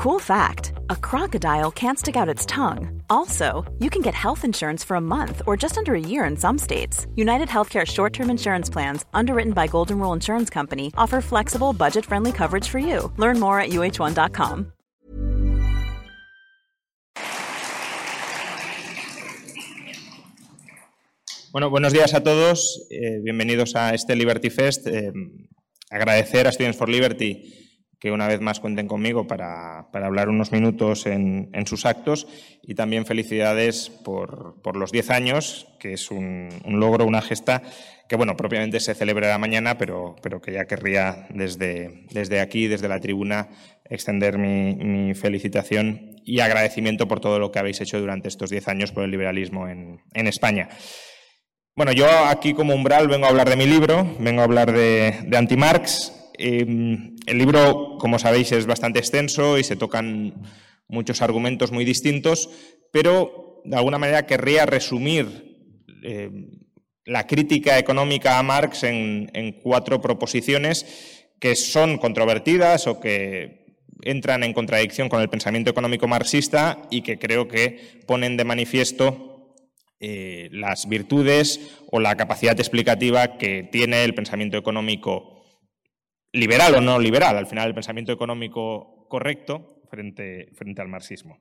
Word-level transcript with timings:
Cool 0.00 0.18
fact 0.18 0.72
a 0.88 0.96
crocodile 0.96 1.70
can't 1.70 1.98
stick 1.98 2.16
out 2.16 2.26
its 2.26 2.46
tongue. 2.46 3.02
Also, 3.10 3.70
you 3.80 3.90
can 3.90 4.00
get 4.00 4.14
health 4.14 4.46
insurance 4.46 4.82
for 4.82 4.94
a 4.94 5.00
month 5.00 5.42
or 5.46 5.58
just 5.58 5.76
under 5.76 5.94
a 5.94 6.00
year 6.00 6.24
in 6.24 6.38
some 6.38 6.56
states. 6.56 7.06
United 7.16 7.48
Healthcare 7.48 7.86
short 7.86 8.14
term 8.14 8.30
insurance 8.30 8.70
plans, 8.70 9.04
underwritten 9.12 9.52
by 9.52 9.66
Golden 9.66 9.98
Rule 9.98 10.14
Insurance 10.14 10.48
Company, 10.48 10.90
offer 10.96 11.20
flexible, 11.20 11.74
budget 11.74 12.06
friendly 12.06 12.32
coverage 12.32 12.66
for 12.66 12.78
you. 12.78 13.12
Learn 13.18 13.38
more 13.38 13.60
at 13.60 13.72
uh1.com. 13.72 14.72
Bueno, 21.52 21.68
buenos 21.68 21.92
días 21.92 22.14
a 22.14 22.22
todos. 22.22 22.86
Eh, 22.90 23.18
bienvenidos 23.22 23.76
a 23.76 23.92
este 23.92 24.16
Liberty 24.16 24.48
Fest. 24.48 24.86
Eh, 24.86 25.12
agradecer 25.90 26.46
a 26.46 26.52
Students 26.52 26.78
for 26.78 26.88
Liberty 26.88 27.60
que 28.00 28.10
una 28.10 28.26
vez 28.26 28.40
más 28.40 28.60
cuenten 28.60 28.88
conmigo 28.88 29.26
para, 29.26 29.80
hablar 29.92 30.30
unos 30.30 30.52
minutos 30.52 31.06
en, 31.06 31.50
sus 31.66 31.84
actos 31.84 32.26
y 32.62 32.74
también 32.74 33.04
felicidades 33.04 33.90
por, 33.90 34.56
los 34.74 34.90
10 34.90 35.10
años, 35.10 35.68
que 35.78 35.92
es 35.92 36.10
un, 36.10 36.48
logro, 36.64 37.04
una 37.04 37.20
gesta 37.20 37.62
que, 38.08 38.16
bueno, 38.16 38.36
propiamente 38.36 38.80
se 38.80 38.94
celebrará 38.94 39.36
mañana, 39.38 39.76
pero, 39.76 40.16
pero 40.22 40.40
que 40.40 40.52
ya 40.52 40.64
querría 40.64 41.28
desde, 41.28 42.06
desde 42.10 42.40
aquí, 42.40 42.66
desde 42.66 42.88
la 42.88 43.00
tribuna, 43.00 43.50
extender 43.84 44.38
mi, 44.38 45.12
felicitación 45.14 46.16
y 46.24 46.40
agradecimiento 46.40 47.06
por 47.06 47.20
todo 47.20 47.38
lo 47.38 47.52
que 47.52 47.58
habéis 47.58 47.82
hecho 47.82 48.00
durante 48.00 48.28
estos 48.28 48.48
10 48.48 48.66
años 48.68 48.92
por 48.92 49.04
el 49.04 49.10
liberalismo 49.10 49.68
en, 49.68 50.00
España. 50.14 50.70
Bueno, 51.76 51.92
yo 51.92 52.06
aquí 52.26 52.54
como 52.54 52.74
umbral 52.74 53.08
vengo 53.08 53.26
a 53.26 53.28
hablar 53.28 53.48
de 53.48 53.56
mi 53.56 53.66
libro, 53.66 54.16
vengo 54.18 54.40
a 54.40 54.44
hablar 54.44 54.72
de, 54.72 55.18
de 55.26 55.36
Anti-Marx, 55.36 56.14
Em, 56.42 57.09
el 57.26 57.38
libro, 57.38 57.96
como 57.98 58.18
sabéis, 58.18 58.52
es 58.52 58.66
bastante 58.66 58.98
extenso 58.98 59.58
y 59.58 59.64
se 59.64 59.76
tocan 59.76 60.34
muchos 60.88 61.22
argumentos 61.22 61.72
muy 61.72 61.84
distintos, 61.84 62.50
pero 62.92 63.62
de 63.64 63.76
alguna 63.76 63.98
manera 63.98 64.26
querría 64.26 64.66
resumir 64.66 65.86
em, 66.02 66.60
la 67.04 67.26
crítica 67.26 67.78
económica 67.78 68.38
a 68.38 68.42
Marx 68.42 68.84
en, 68.84 69.58
cuatro 69.62 70.00
proposiciones 70.00 71.26
que 71.38 71.56
son 71.56 71.98
controvertidas 71.98 72.86
o 72.86 73.00
que 73.00 73.60
entran 74.02 74.44
en 74.44 74.52
contradicción 74.52 75.08
con 75.08 75.20
el 75.20 75.28
pensamiento 75.28 75.70
económico 75.70 76.06
marxista 76.06 76.82
y 76.90 77.02
que 77.02 77.18
creo 77.18 77.48
que 77.48 78.00
ponen 78.06 78.36
de 78.36 78.44
manifiesto 78.44 79.54
eh, 80.00 80.48
las 80.52 80.88
virtudes 80.88 81.60
o 81.90 82.00
la 82.00 82.16
capacidad 82.16 82.58
explicativa 82.58 83.36
que 83.36 83.62
tiene 83.62 84.04
el 84.04 84.14
pensamiento 84.14 84.56
económico 84.56 85.39
liberal 86.32 86.74
o 86.76 86.80
no 86.80 86.98
liberal, 86.98 87.36
al 87.36 87.46
final 87.46 87.68
el 87.68 87.74
pensamiento 87.74 88.12
económico 88.12 89.06
correcto 89.08 89.82
frente, 89.90 90.50
frente 90.54 90.82
al 90.82 90.88
marxismo. 90.88 91.38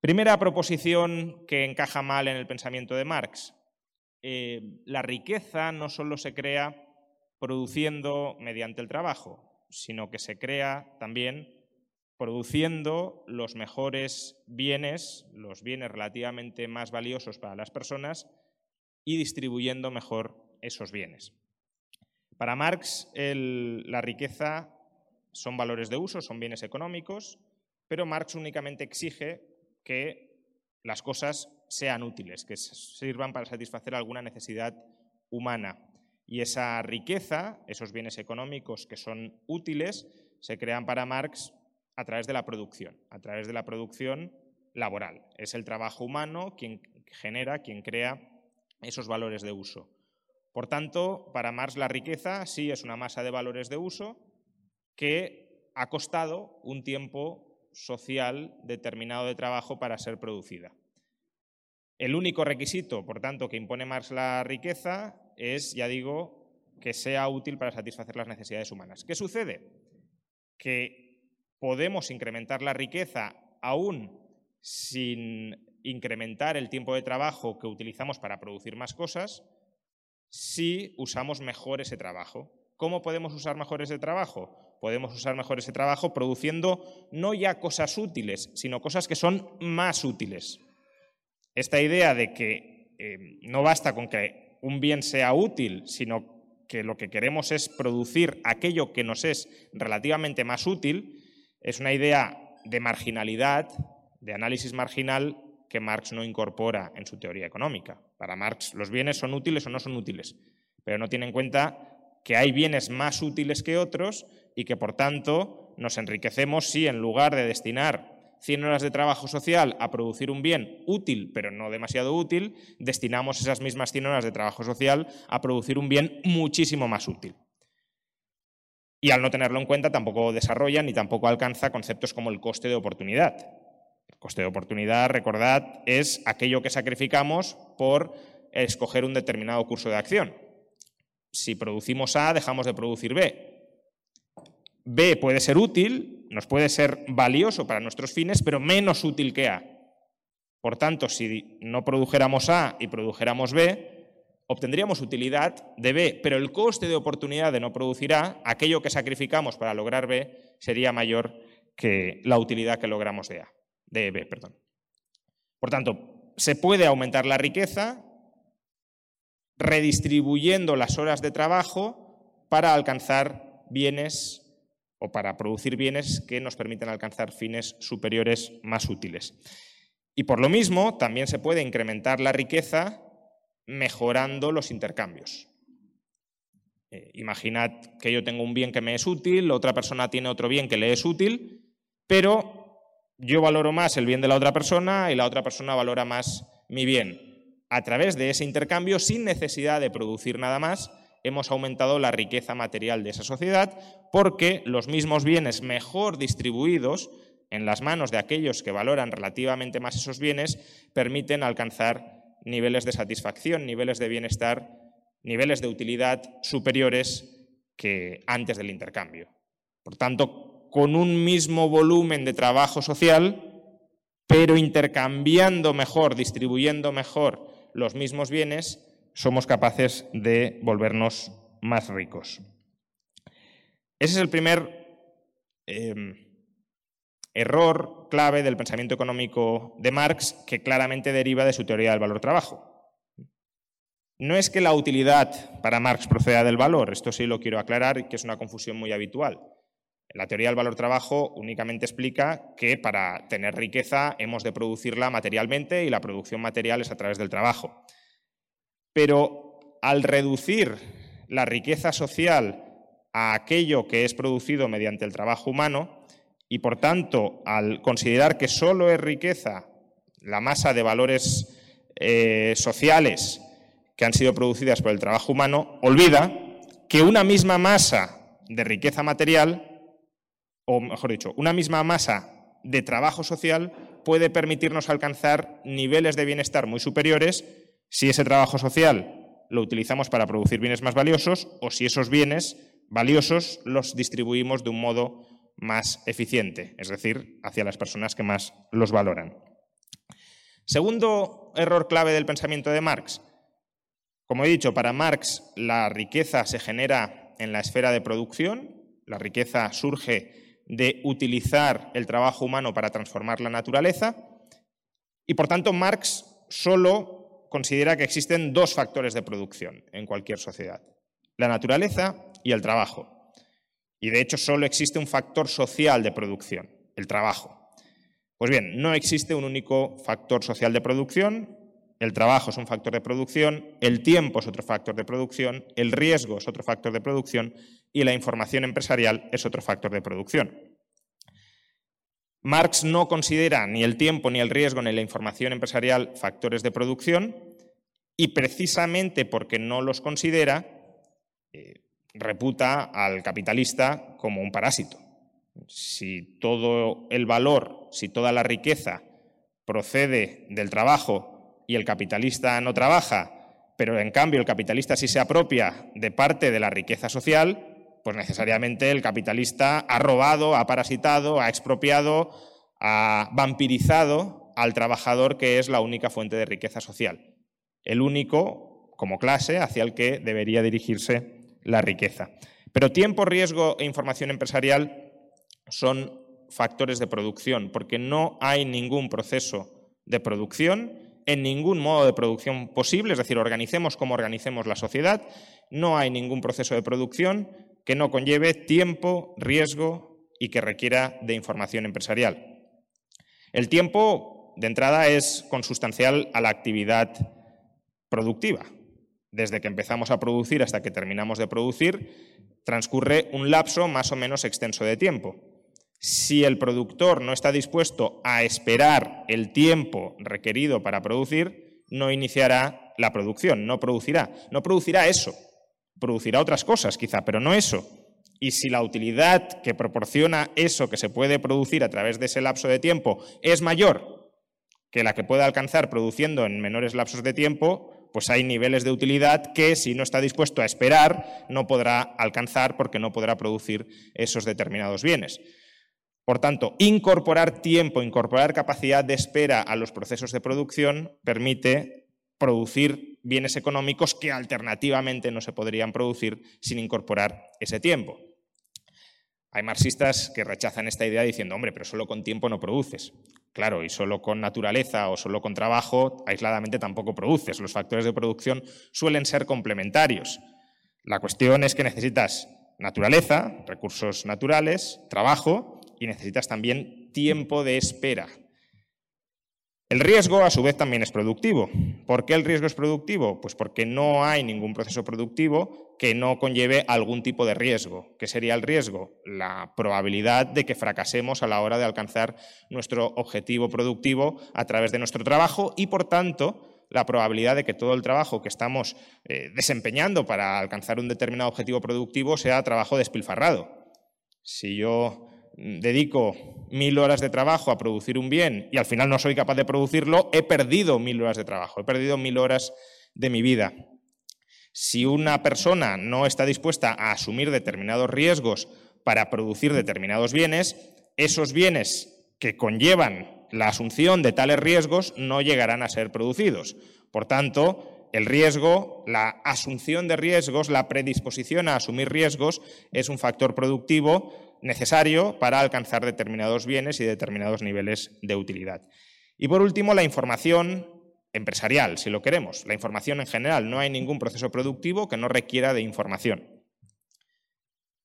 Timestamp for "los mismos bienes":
204.64-205.62, 227.74-228.86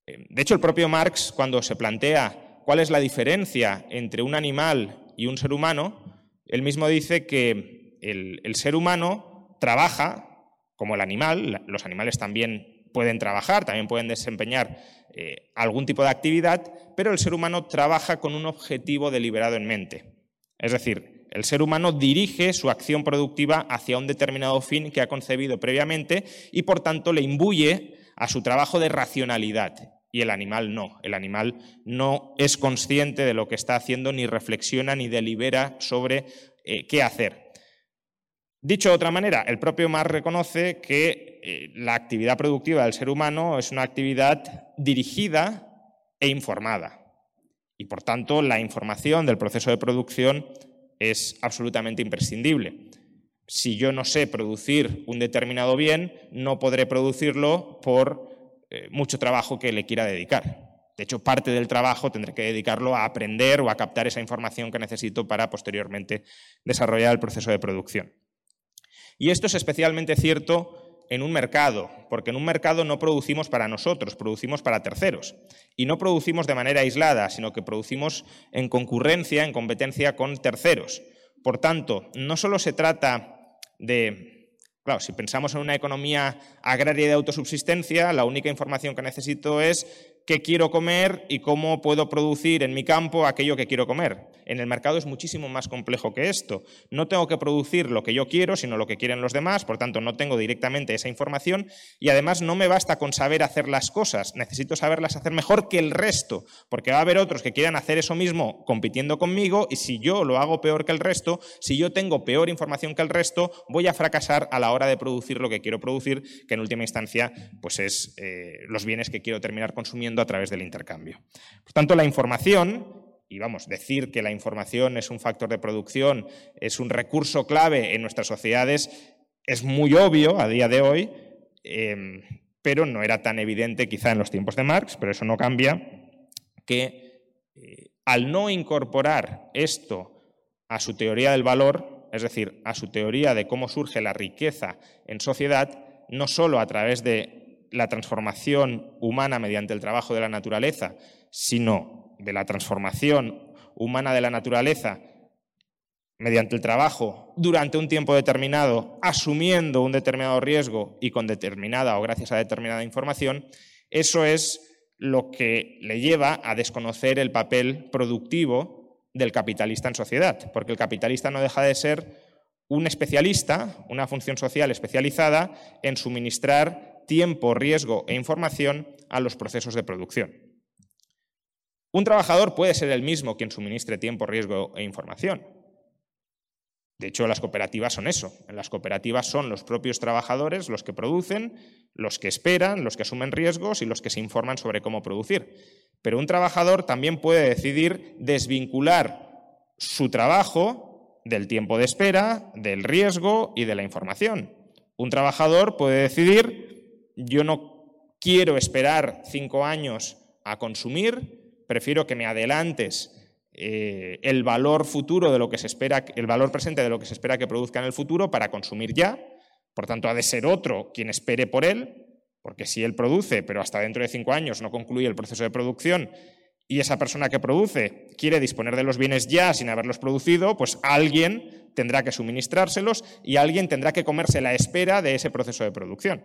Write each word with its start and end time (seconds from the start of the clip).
De 0.06 0.42
hecho, 0.42 0.54
el 0.54 0.60
propio 0.60 0.88
Marx, 0.88 1.32
cuando 1.36 1.62
se 1.62 1.76
plantea 1.76 2.62
cuál 2.64 2.80
es 2.80 2.92
la 2.92 3.00
diferencia 3.00 3.86
entre 3.90 4.22
un 4.22 4.36
animal 4.36 5.14
y 5.18 5.26
un 5.26 5.38
ser 5.38 5.52
humano, 5.52 6.32
él 6.46 6.62
mismo 6.62 6.88
dice 6.88 7.26
que 7.26 7.98
el, 8.02 8.56
ser 8.56 8.76
humano 8.76 9.58
trabaja 9.60 10.30
como 10.76 10.94
el 10.94 11.02
animal, 11.02 11.64
los 11.68 11.86
animales 11.86 12.20
también 12.20 12.75
pueden 12.96 13.20
trabajar, 13.20 13.66
también 13.66 13.90
pueden 13.90 14.08
desempeñar 14.08 14.82
eh, 15.14 15.52
algún 15.54 15.86
tipo 15.86 16.02
de 16.02 16.08
actividad, 16.08 16.64
pero 16.96 17.12
el 17.12 17.20
ser 17.20 17.34
humano 17.34 17.66
trabaja 17.66 18.22
con 18.22 18.34
un 18.34 18.46
objetivo 18.46 19.12
deliberado 19.12 19.58
en 19.58 19.68
mente. 19.68 20.14
Es 20.58 20.72
decir, 20.72 21.28
el 21.30 21.44
ser 21.44 21.62
humano 21.62 21.92
dirige 21.92 22.54
su 22.54 22.70
acción 22.70 23.04
productiva 23.04 23.68
hacia 23.70 23.98
un 23.98 24.08
determinado 24.08 24.62
fin 24.62 24.92
que 24.92 25.02
ha 25.02 25.08
concebido 25.08 25.60
previamente 25.60 26.24
y 26.54 26.62
por 26.62 26.80
tanto 26.80 27.12
le 27.12 27.20
imbuye 27.20 27.98
a 28.16 28.30
su 28.30 28.42
trabajo 28.42 28.80
de 28.80 28.88
racionalidad 28.88 29.74
y 30.14 30.22
el 30.22 30.30
animal 30.30 30.74
no. 30.74 30.98
El 31.04 31.16
animal 31.16 31.56
no 31.84 32.34
es 32.38 32.56
consciente 32.56 33.26
de 33.26 33.34
lo 33.34 33.50
que 33.50 33.56
está 33.56 33.76
haciendo, 33.76 34.14
ni 34.14 34.26
reflexiona, 34.26 34.96
ni 34.96 35.10
delibera 35.10 35.76
sobre 35.80 36.24
eh, 36.64 36.88
qué 36.88 37.04
hacer. 37.04 37.45
Dicho 38.68 38.90
de 38.90 38.96
otra 38.96 39.12
manera, 39.12 39.44
el 39.44 39.60
propio 39.60 39.88
Marx 39.90 40.10
reconoce 40.10 40.82
que 40.82 41.40
eh, 41.44 41.72
la 41.76 41.94
actividad 41.94 42.36
productiva 42.36 42.84
del 42.84 42.94
ser 42.94 43.10
humano 43.10 43.60
es 43.60 43.70
una 43.70 43.84
actividad 43.84 44.74
dirigida 44.76 46.02
e 46.20 46.30
informada. 46.30 47.14
Y 47.78 47.86
por 47.86 48.02
tanto, 48.02 48.42
la 48.42 48.60
información 48.60 49.28
del 49.28 49.38
proceso 49.38 49.70
de 49.70 49.78
producción 49.78 50.48
es 50.98 51.38
absolutamente 51.44 52.02
imprescindible. 52.02 52.90
Si 53.46 53.78
yo 53.78 53.92
no 53.92 54.04
sé 54.04 54.26
producir 54.26 55.04
un 55.06 55.20
determinado 55.20 55.76
bien, 55.76 56.12
no 56.32 56.58
podré 56.58 56.88
producirlo 56.88 57.80
por 57.84 58.66
eh, 58.72 58.88
mucho 58.90 59.20
trabajo 59.20 59.60
que 59.60 59.74
le 59.74 59.86
quiera 59.86 60.06
dedicar. 60.06 60.90
De 60.98 61.04
hecho, 61.04 61.20
parte 61.20 61.52
del 61.52 61.68
trabajo 61.68 62.12
tendré 62.12 62.34
que 62.34 62.42
dedicarlo 62.42 62.96
a 62.96 63.06
aprender 63.06 63.62
o 63.62 63.70
a 63.70 63.78
captar 63.78 64.08
esa 64.08 64.22
información 64.22 64.72
que 64.72 64.80
necesito 64.80 65.28
para 65.28 65.52
posteriormente 65.52 66.24
desarrollar 66.64 67.12
el 67.12 67.20
proceso 67.20 67.52
de 67.52 67.60
producción. 67.60 68.25
Y 69.18 69.30
esto 69.30 69.48
es 69.48 69.56
especialmente 69.56 70.16
cierto 70.16 71.06
en 71.10 71.22
un 71.22 71.32
mercado, 71.32 71.90
porque 72.10 72.32
en 72.32 72.36
un 72.36 72.46
mercado 72.46 72.84
no 72.84 73.00
producimos 73.00 73.50
para 73.50 73.68
nosotros, 73.68 74.16
producimos 74.16 74.62
para 74.62 74.84
terceros. 74.84 75.36
Y 75.76 75.86
no 75.86 75.98
producimos 75.98 76.48
de 76.48 76.56
manera 76.56 76.82
aislada, 76.82 77.30
sino 77.30 77.54
que 77.54 77.62
producimos 77.62 78.26
en 78.52 78.70
concurrencia, 78.70 79.44
en 79.44 79.54
competencia 79.54 80.16
con 80.16 80.38
terceros. 80.38 81.02
Por 81.44 81.60
tanto, 81.60 82.10
no 82.16 82.38
solo 82.38 82.60
se 82.60 82.74
trata 82.74 83.60
de 83.78 84.36
Claro, 84.86 85.00
si 85.00 85.14
pensamos 85.14 85.56
en 85.56 85.62
una 85.62 85.74
economía 85.74 86.38
agraria 86.62 87.08
de 87.08 87.14
autosubsistencia, 87.14 88.14
la 88.14 88.24
única 88.24 88.50
información 88.50 88.94
que 88.94 89.02
necesito 89.02 89.60
es 89.60 89.88
qué 90.28 90.44
quiero 90.44 90.70
comer 90.70 91.26
y 91.28 91.40
cómo 91.40 91.82
puedo 91.82 92.08
producir 92.08 92.62
en 92.62 92.76
mi 92.76 92.84
campo 92.84 93.26
aquello 93.26 93.56
que 93.56 93.66
quiero 93.66 93.88
comer. 93.88 94.28
En 94.46 94.60
el 94.60 94.68
mercado 94.68 94.98
es 94.98 95.06
muchísimo 95.06 95.50
más 95.50 95.68
complejo 95.68 96.14
que 96.14 96.30
esto. 96.30 96.64
No 96.90 97.08
tengo 97.08 97.28
que 97.28 97.38
producir 97.38 97.90
lo 97.90 98.04
que 98.04 98.14
yo 98.14 98.28
quiero, 98.28 98.56
sino 98.56 98.78
lo 98.78 98.88
que 98.88 98.98
quieren 98.98 99.22
los 99.22 99.34
demás, 99.34 99.66
por 99.66 99.78
tanto 99.78 100.02
no 100.02 100.16
tengo 100.16 100.38
directamente 100.38 100.94
esa 100.94 101.10
información 101.10 101.68
y 102.00 102.10
además 102.10 102.42
no 102.42 102.56
me 102.56 102.68
basta 102.68 102.98
con 102.98 103.14
saber 103.14 103.44
hacer 103.44 103.68
las 103.68 103.92
cosas, 103.92 104.36
necesito 104.36 104.76
saberlas 104.76 105.16
hacer 105.16 105.32
mejor 105.32 105.68
que 105.68 105.80
el 105.80 105.92
resto, 105.92 106.46
porque 106.70 106.92
va 106.92 106.98
a 106.98 107.02
haber 107.02 107.18
otros 107.18 107.42
que 107.42 107.54
quieran 107.54 107.76
hacer 107.76 107.98
eso 107.98 108.16
mismo 108.16 108.64
compitiendo 108.66 109.18
conmigo 109.18 109.68
y 109.70 109.78
si 109.78 110.00
yo 110.00 110.24
lo 110.24 110.38
hago 110.38 110.62
peor 110.62 110.86
que 110.86 110.92
el 110.92 111.00
resto, 111.00 111.40
si 111.60 111.78
yo 111.78 111.92
tengo 111.92 112.26
peor 112.26 112.50
información 112.50 112.96
que 112.96 113.02
el 113.02 113.10
resto, 113.10 113.52
voy 113.70 113.88
a 113.88 113.94
fracasar 113.94 114.48
a 114.52 114.60
la 114.60 114.72
hora 114.72 114.88
de 114.88 114.98
producir 114.98 115.40
lo 115.40 115.50
que 115.50 115.62
quiero 115.62 115.80
producir, 115.80 116.24
que 116.48 116.54
en 116.54 116.60
última 116.60 116.84
instancia 116.84 117.32
pues 117.62 117.80
es 117.80 118.14
eh, 118.18 118.60
los 118.68 118.86
bienes 118.86 119.10
que 119.10 119.22
quiero 119.22 119.42
terminar 119.42 119.74
consumiendo 119.74 120.22
a 120.22 120.26
través 120.26 120.50
del 120.50 120.62
intercambio. 120.62 121.22
Por 121.64 121.74
tanto, 121.74 121.96
la 121.96 122.06
información, 122.06 123.05
y 123.28 123.40
vamos, 123.40 123.68
decir 123.68 124.12
que 124.12 124.22
la 124.22 124.32
información 124.32 124.98
es 124.98 125.10
un 125.10 125.20
factor 125.20 125.50
de 125.50 125.58
producción, 125.58 126.28
es 126.60 126.80
un 126.80 126.90
recurso 126.90 127.48
clave 127.48 127.96
en 127.96 128.02
nuestras 128.02 128.28
sociedades, 128.28 129.14
es 129.46 129.64
muy 129.64 129.94
obvio 129.94 130.40
a 130.40 130.48
día 130.48 130.68
de 130.68 130.82
hoy, 130.82 131.10
em, 131.64 132.22
pero 132.62 132.86
no 132.86 133.04
era 133.04 133.22
tan 133.22 133.40
evidente 133.40 133.90
quizá 133.90 134.12
en 134.12 134.20
los 134.20 134.32
tiempos 134.32 134.56
de 134.56 134.64
Marx, 134.64 134.98
pero 134.98 135.12
eso 135.12 135.26
no 135.26 135.38
cambia, 135.38 136.10
que 136.66 137.22
eh, 137.56 137.90
al 138.06 138.32
no 138.32 138.50
incorporar 138.50 139.50
esto 139.54 140.16
a 140.68 140.80
su 140.80 140.96
teoría 140.96 141.32
del 141.32 141.44
valor, 141.44 142.08
es 142.12 142.22
decir, 142.22 142.62
a 142.66 142.74
su 142.74 142.88
teoría 142.88 143.34
de 143.34 143.48
cómo 143.48 143.68
surge 143.68 144.02
la 144.02 144.14
riqueza 144.14 144.78
en 145.06 145.20
sociedad, 145.20 146.06
no 146.10 146.28
solo 146.28 146.60
a 146.60 146.68
través 146.68 147.04
de 147.04 147.68
la 147.72 147.88
transformación 147.88 148.96
humana 149.00 149.40
mediante 149.40 149.74
el 149.74 149.80
trabajo 149.80 150.14
de 150.14 150.22
la 150.22 150.30
naturaleza, 150.30 150.96
sino 151.30 152.05
de 152.20 152.34
la 152.34 152.46
transformación 152.46 153.54
humana 153.76 154.14
de 154.14 154.22
la 154.22 154.30
naturaleza 154.30 155.00
mediante 156.18 156.56
el 156.56 156.62
trabajo 156.62 157.34
durante 157.36 157.78
un 157.78 157.88
tiempo 157.88 158.16
determinado, 158.16 158.98
asumiendo 159.02 159.82
un 159.82 159.92
determinado 159.92 160.40
riesgo 160.40 160.98
y 161.02 161.12
con 161.12 161.28
determinada 161.28 161.98
o 161.98 162.02
gracias 162.02 162.32
a 162.32 162.38
determinada 162.38 162.84
información, 162.84 163.46
eso 163.90 164.24
es 164.24 164.62
lo 164.98 165.30
que 165.30 165.78
le 165.82 166.00
lleva 166.00 166.40
a 166.44 166.56
desconocer 166.56 167.20
el 167.20 167.32
papel 167.32 167.90
productivo 167.92 169.10
del 169.14 169.32
capitalista 169.32 169.90
en 169.90 169.96
sociedad, 169.96 170.52
porque 170.54 170.72
el 170.72 170.78
capitalista 170.78 171.32
no 171.32 171.42
deja 171.42 171.62
de 171.62 171.76
ser 171.76 172.24
un 172.68 172.88
especialista, 172.88 173.86
una 173.90 174.08
función 174.08 174.38
social 174.38 174.72
especializada 174.72 175.54
en 175.84 175.98
suministrar 175.98 177.04
tiempo, 177.08 177.54
riesgo 177.54 178.06
e 178.08 178.16
información 178.16 178.88
a 179.10 179.20
los 179.20 179.36
procesos 179.36 179.76
de 179.76 179.84
producción. 179.84 180.45
Un 181.96 182.04
trabajador 182.04 182.56
puede 182.56 182.74
ser 182.74 182.90
el 182.90 183.04
mismo 183.04 183.38
quien 183.38 183.52
suministre 183.52 183.98
tiempo, 183.98 184.26
riesgo 184.26 184.74
e 184.76 184.84
información. 184.84 185.48
De 187.00 187.08
hecho, 187.08 187.26
las 187.26 187.40
cooperativas 187.40 187.94
son 187.94 188.10
eso. 188.10 188.34
En 188.50 188.58
las 188.58 188.70
cooperativas 188.70 189.28
son 189.28 189.48
los 189.48 189.64
propios 189.64 190.02
trabajadores 190.02 190.68
los 190.68 190.84
que 190.84 190.92
producen, 190.92 191.54
los 191.94 192.20
que 192.20 192.28
esperan, 192.28 192.84
los 192.84 192.98
que 192.98 193.04
asumen 193.04 193.32
riesgos 193.32 193.82
y 193.82 193.86
los 193.86 194.02
que 194.02 194.10
se 194.10 194.20
informan 194.20 194.58
sobre 194.58 194.82
cómo 194.82 195.04
producir. 195.04 195.56
Pero 196.02 196.20
un 196.20 196.28
trabajador 196.28 196.84
también 196.84 197.22
puede 197.22 197.48
decidir 197.48 198.18
desvincular 198.20 199.56
su 199.78 200.10
trabajo 200.10 201.22
del 201.24 201.48
tiempo 201.48 201.78
de 201.78 201.86
espera, 201.86 202.52
del 202.56 202.84
riesgo 202.84 203.54
y 203.56 203.64
de 203.64 203.76
la 203.76 203.84
información. 203.84 204.54
Un 204.98 205.12
trabajador 205.12 205.78
puede 205.78 206.02
decidir 206.02 207.14
yo 207.16 207.46
no 207.46 207.86
quiero 208.20 208.58
esperar 208.58 209.22
cinco 209.32 209.64
años 209.64 210.18
a 210.44 210.60
consumir, 210.60 211.45
prefiero 211.68 212.08
que 212.08 212.16
me 212.16 212.26
adelantes 212.26 213.12
eh, 213.54 214.20
el 214.22 214.44
valor 214.44 214.86
futuro 214.86 215.32
de 215.32 215.40
lo 215.40 215.50
que 215.50 215.58
se 215.58 215.68
espera, 215.68 216.04
el 216.16 216.28
valor 216.28 216.52
presente 216.52 216.84
de 216.84 216.90
lo 216.90 217.00
que 217.00 217.06
se 217.06 217.14
espera 217.14 217.38
que 217.38 217.48
produzca 217.48 217.80
en 217.80 217.86
el 217.86 217.94
futuro 217.94 218.30
para 218.30 218.52
consumir 218.52 218.94
ya. 218.94 219.18
Por 219.74 219.86
tanto, 219.86 220.10
ha 220.10 220.14
de 220.14 220.24
ser 220.24 220.46
otro 220.46 220.92
quien 220.94 221.10
espere 221.10 221.48
por 221.48 221.66
él, 221.66 222.06
porque 222.42 222.66
si 222.66 222.84
él 222.84 222.96
produce, 222.96 223.44
pero 223.44 223.62
hasta 223.62 223.80
dentro 223.80 224.02
de 224.02 224.10
cinco 224.10 224.34
años 224.34 224.62
no 224.62 224.72
concluye 224.72 225.08
el 225.08 225.16
proceso 225.16 225.44
de 225.44 225.52
producción, 225.52 226.10
y 226.68 226.80
esa 226.80 226.98
persona 226.98 227.30
que 227.30 227.40
produce 227.40 228.08
quiere 228.18 228.40
disponer 228.40 228.76
de 228.76 228.84
los 228.84 228.98
bienes 228.98 229.28
ya 229.28 229.54
sin 229.54 229.70
haberlos 229.70 230.00
producido, 230.00 230.58
pues 230.58 230.80
alguien 230.82 231.70
tendrá 231.76 232.04
que 232.04 232.12
suministrárselos 232.12 233.04
y 233.24 233.38
alguien 233.38 233.68
tendrá 233.68 233.94
que 233.94 234.04
comerse 234.04 234.42
la 234.42 234.54
espera 234.54 235.02
de 235.02 235.16
ese 235.16 235.30
proceso 235.30 235.64
de 235.64 235.72
producción. 235.72 236.24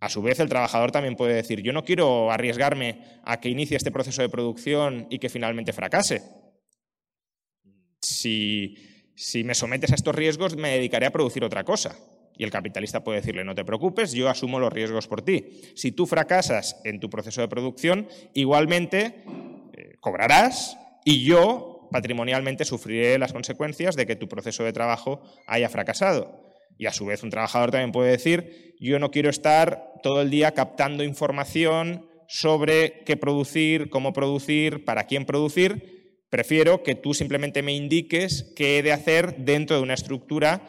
A 0.00 0.08
su 0.08 0.20
vez, 0.22 0.40
el 0.40 0.48
trabajador 0.48 0.92
también 0.92 1.16
puede 1.16 1.34
decir, 1.34 1.62
yo 1.62 1.72
no 1.72 1.84
quiero 1.84 2.30
arriesgarme 2.30 3.00
a 3.24 3.40
que 3.40 3.48
inicie 3.48 3.76
este 3.76 3.90
proceso 3.90 4.22
de 4.22 4.28
producción 4.28 5.06
y 5.10 5.18
que 5.18 5.28
finalmente 5.28 5.72
fracase. 5.72 6.22
Si, 8.00 8.76
me 9.44 9.54
sometes 9.54 9.92
a 9.92 9.94
estos 9.94 10.14
riesgos, 10.14 10.56
me 10.56 10.70
dedicaré 10.70 11.06
a 11.06 11.12
producir 11.12 11.44
otra 11.44 11.64
cosa. 11.64 11.96
Y 12.36 12.44
el 12.44 12.50
capitalista 12.50 13.02
puede 13.02 13.20
decirle, 13.20 13.44
no 13.44 13.54
te 13.54 13.64
preocupes, 13.64 14.12
yo 14.12 14.28
asumo 14.28 14.60
los 14.60 14.72
riesgos 14.72 15.08
por 15.08 15.22
ti. 15.22 15.62
Si 15.74 15.92
tú 15.92 16.06
fracasas 16.06 16.78
en 16.84 17.00
tu 17.00 17.08
proceso 17.08 17.40
de 17.40 17.48
producción, 17.48 18.06
igualmente 18.34 19.24
eh, 19.72 19.96
cobrarás 20.00 20.76
y 21.04 21.24
yo 21.24 21.88
patrimonialmente 21.90 22.66
sufriré 22.66 23.18
las 23.18 23.32
consecuencias 23.32 23.96
de 23.96 24.06
que 24.06 24.16
tu 24.16 24.28
proceso 24.28 24.64
de 24.64 24.74
trabajo 24.74 25.22
haya 25.46 25.70
fracasado. 25.70 26.45
Y 26.78 26.86
a 26.86 26.92
su 26.92 27.06
vez 27.06 27.22
un 27.22 27.30
trabajador 27.30 27.70
también 27.70 27.92
puede 27.92 28.10
decir, 28.10 28.74
yo 28.78 28.98
no 28.98 29.10
quiero 29.10 29.30
estar 29.30 29.92
todo 30.02 30.20
el 30.20 30.30
día 30.30 30.52
captando 30.52 31.04
información 31.04 32.06
sobre 32.28 33.04
qué 33.04 33.16
producir, 33.16 33.88
cómo 33.88 34.12
producir, 34.12 34.84
para 34.84 35.04
quién 35.04 35.24
producir, 35.24 36.24
prefiero 36.28 36.82
que 36.82 36.94
tú 36.94 37.14
simplemente 37.14 37.62
me 37.62 37.72
indiques 37.72 38.52
qué 38.56 38.78
he 38.78 38.82
de 38.82 38.92
hacer 38.92 39.36
dentro 39.38 39.76
de 39.76 39.82
una 39.82 39.94
estructura 39.94 40.62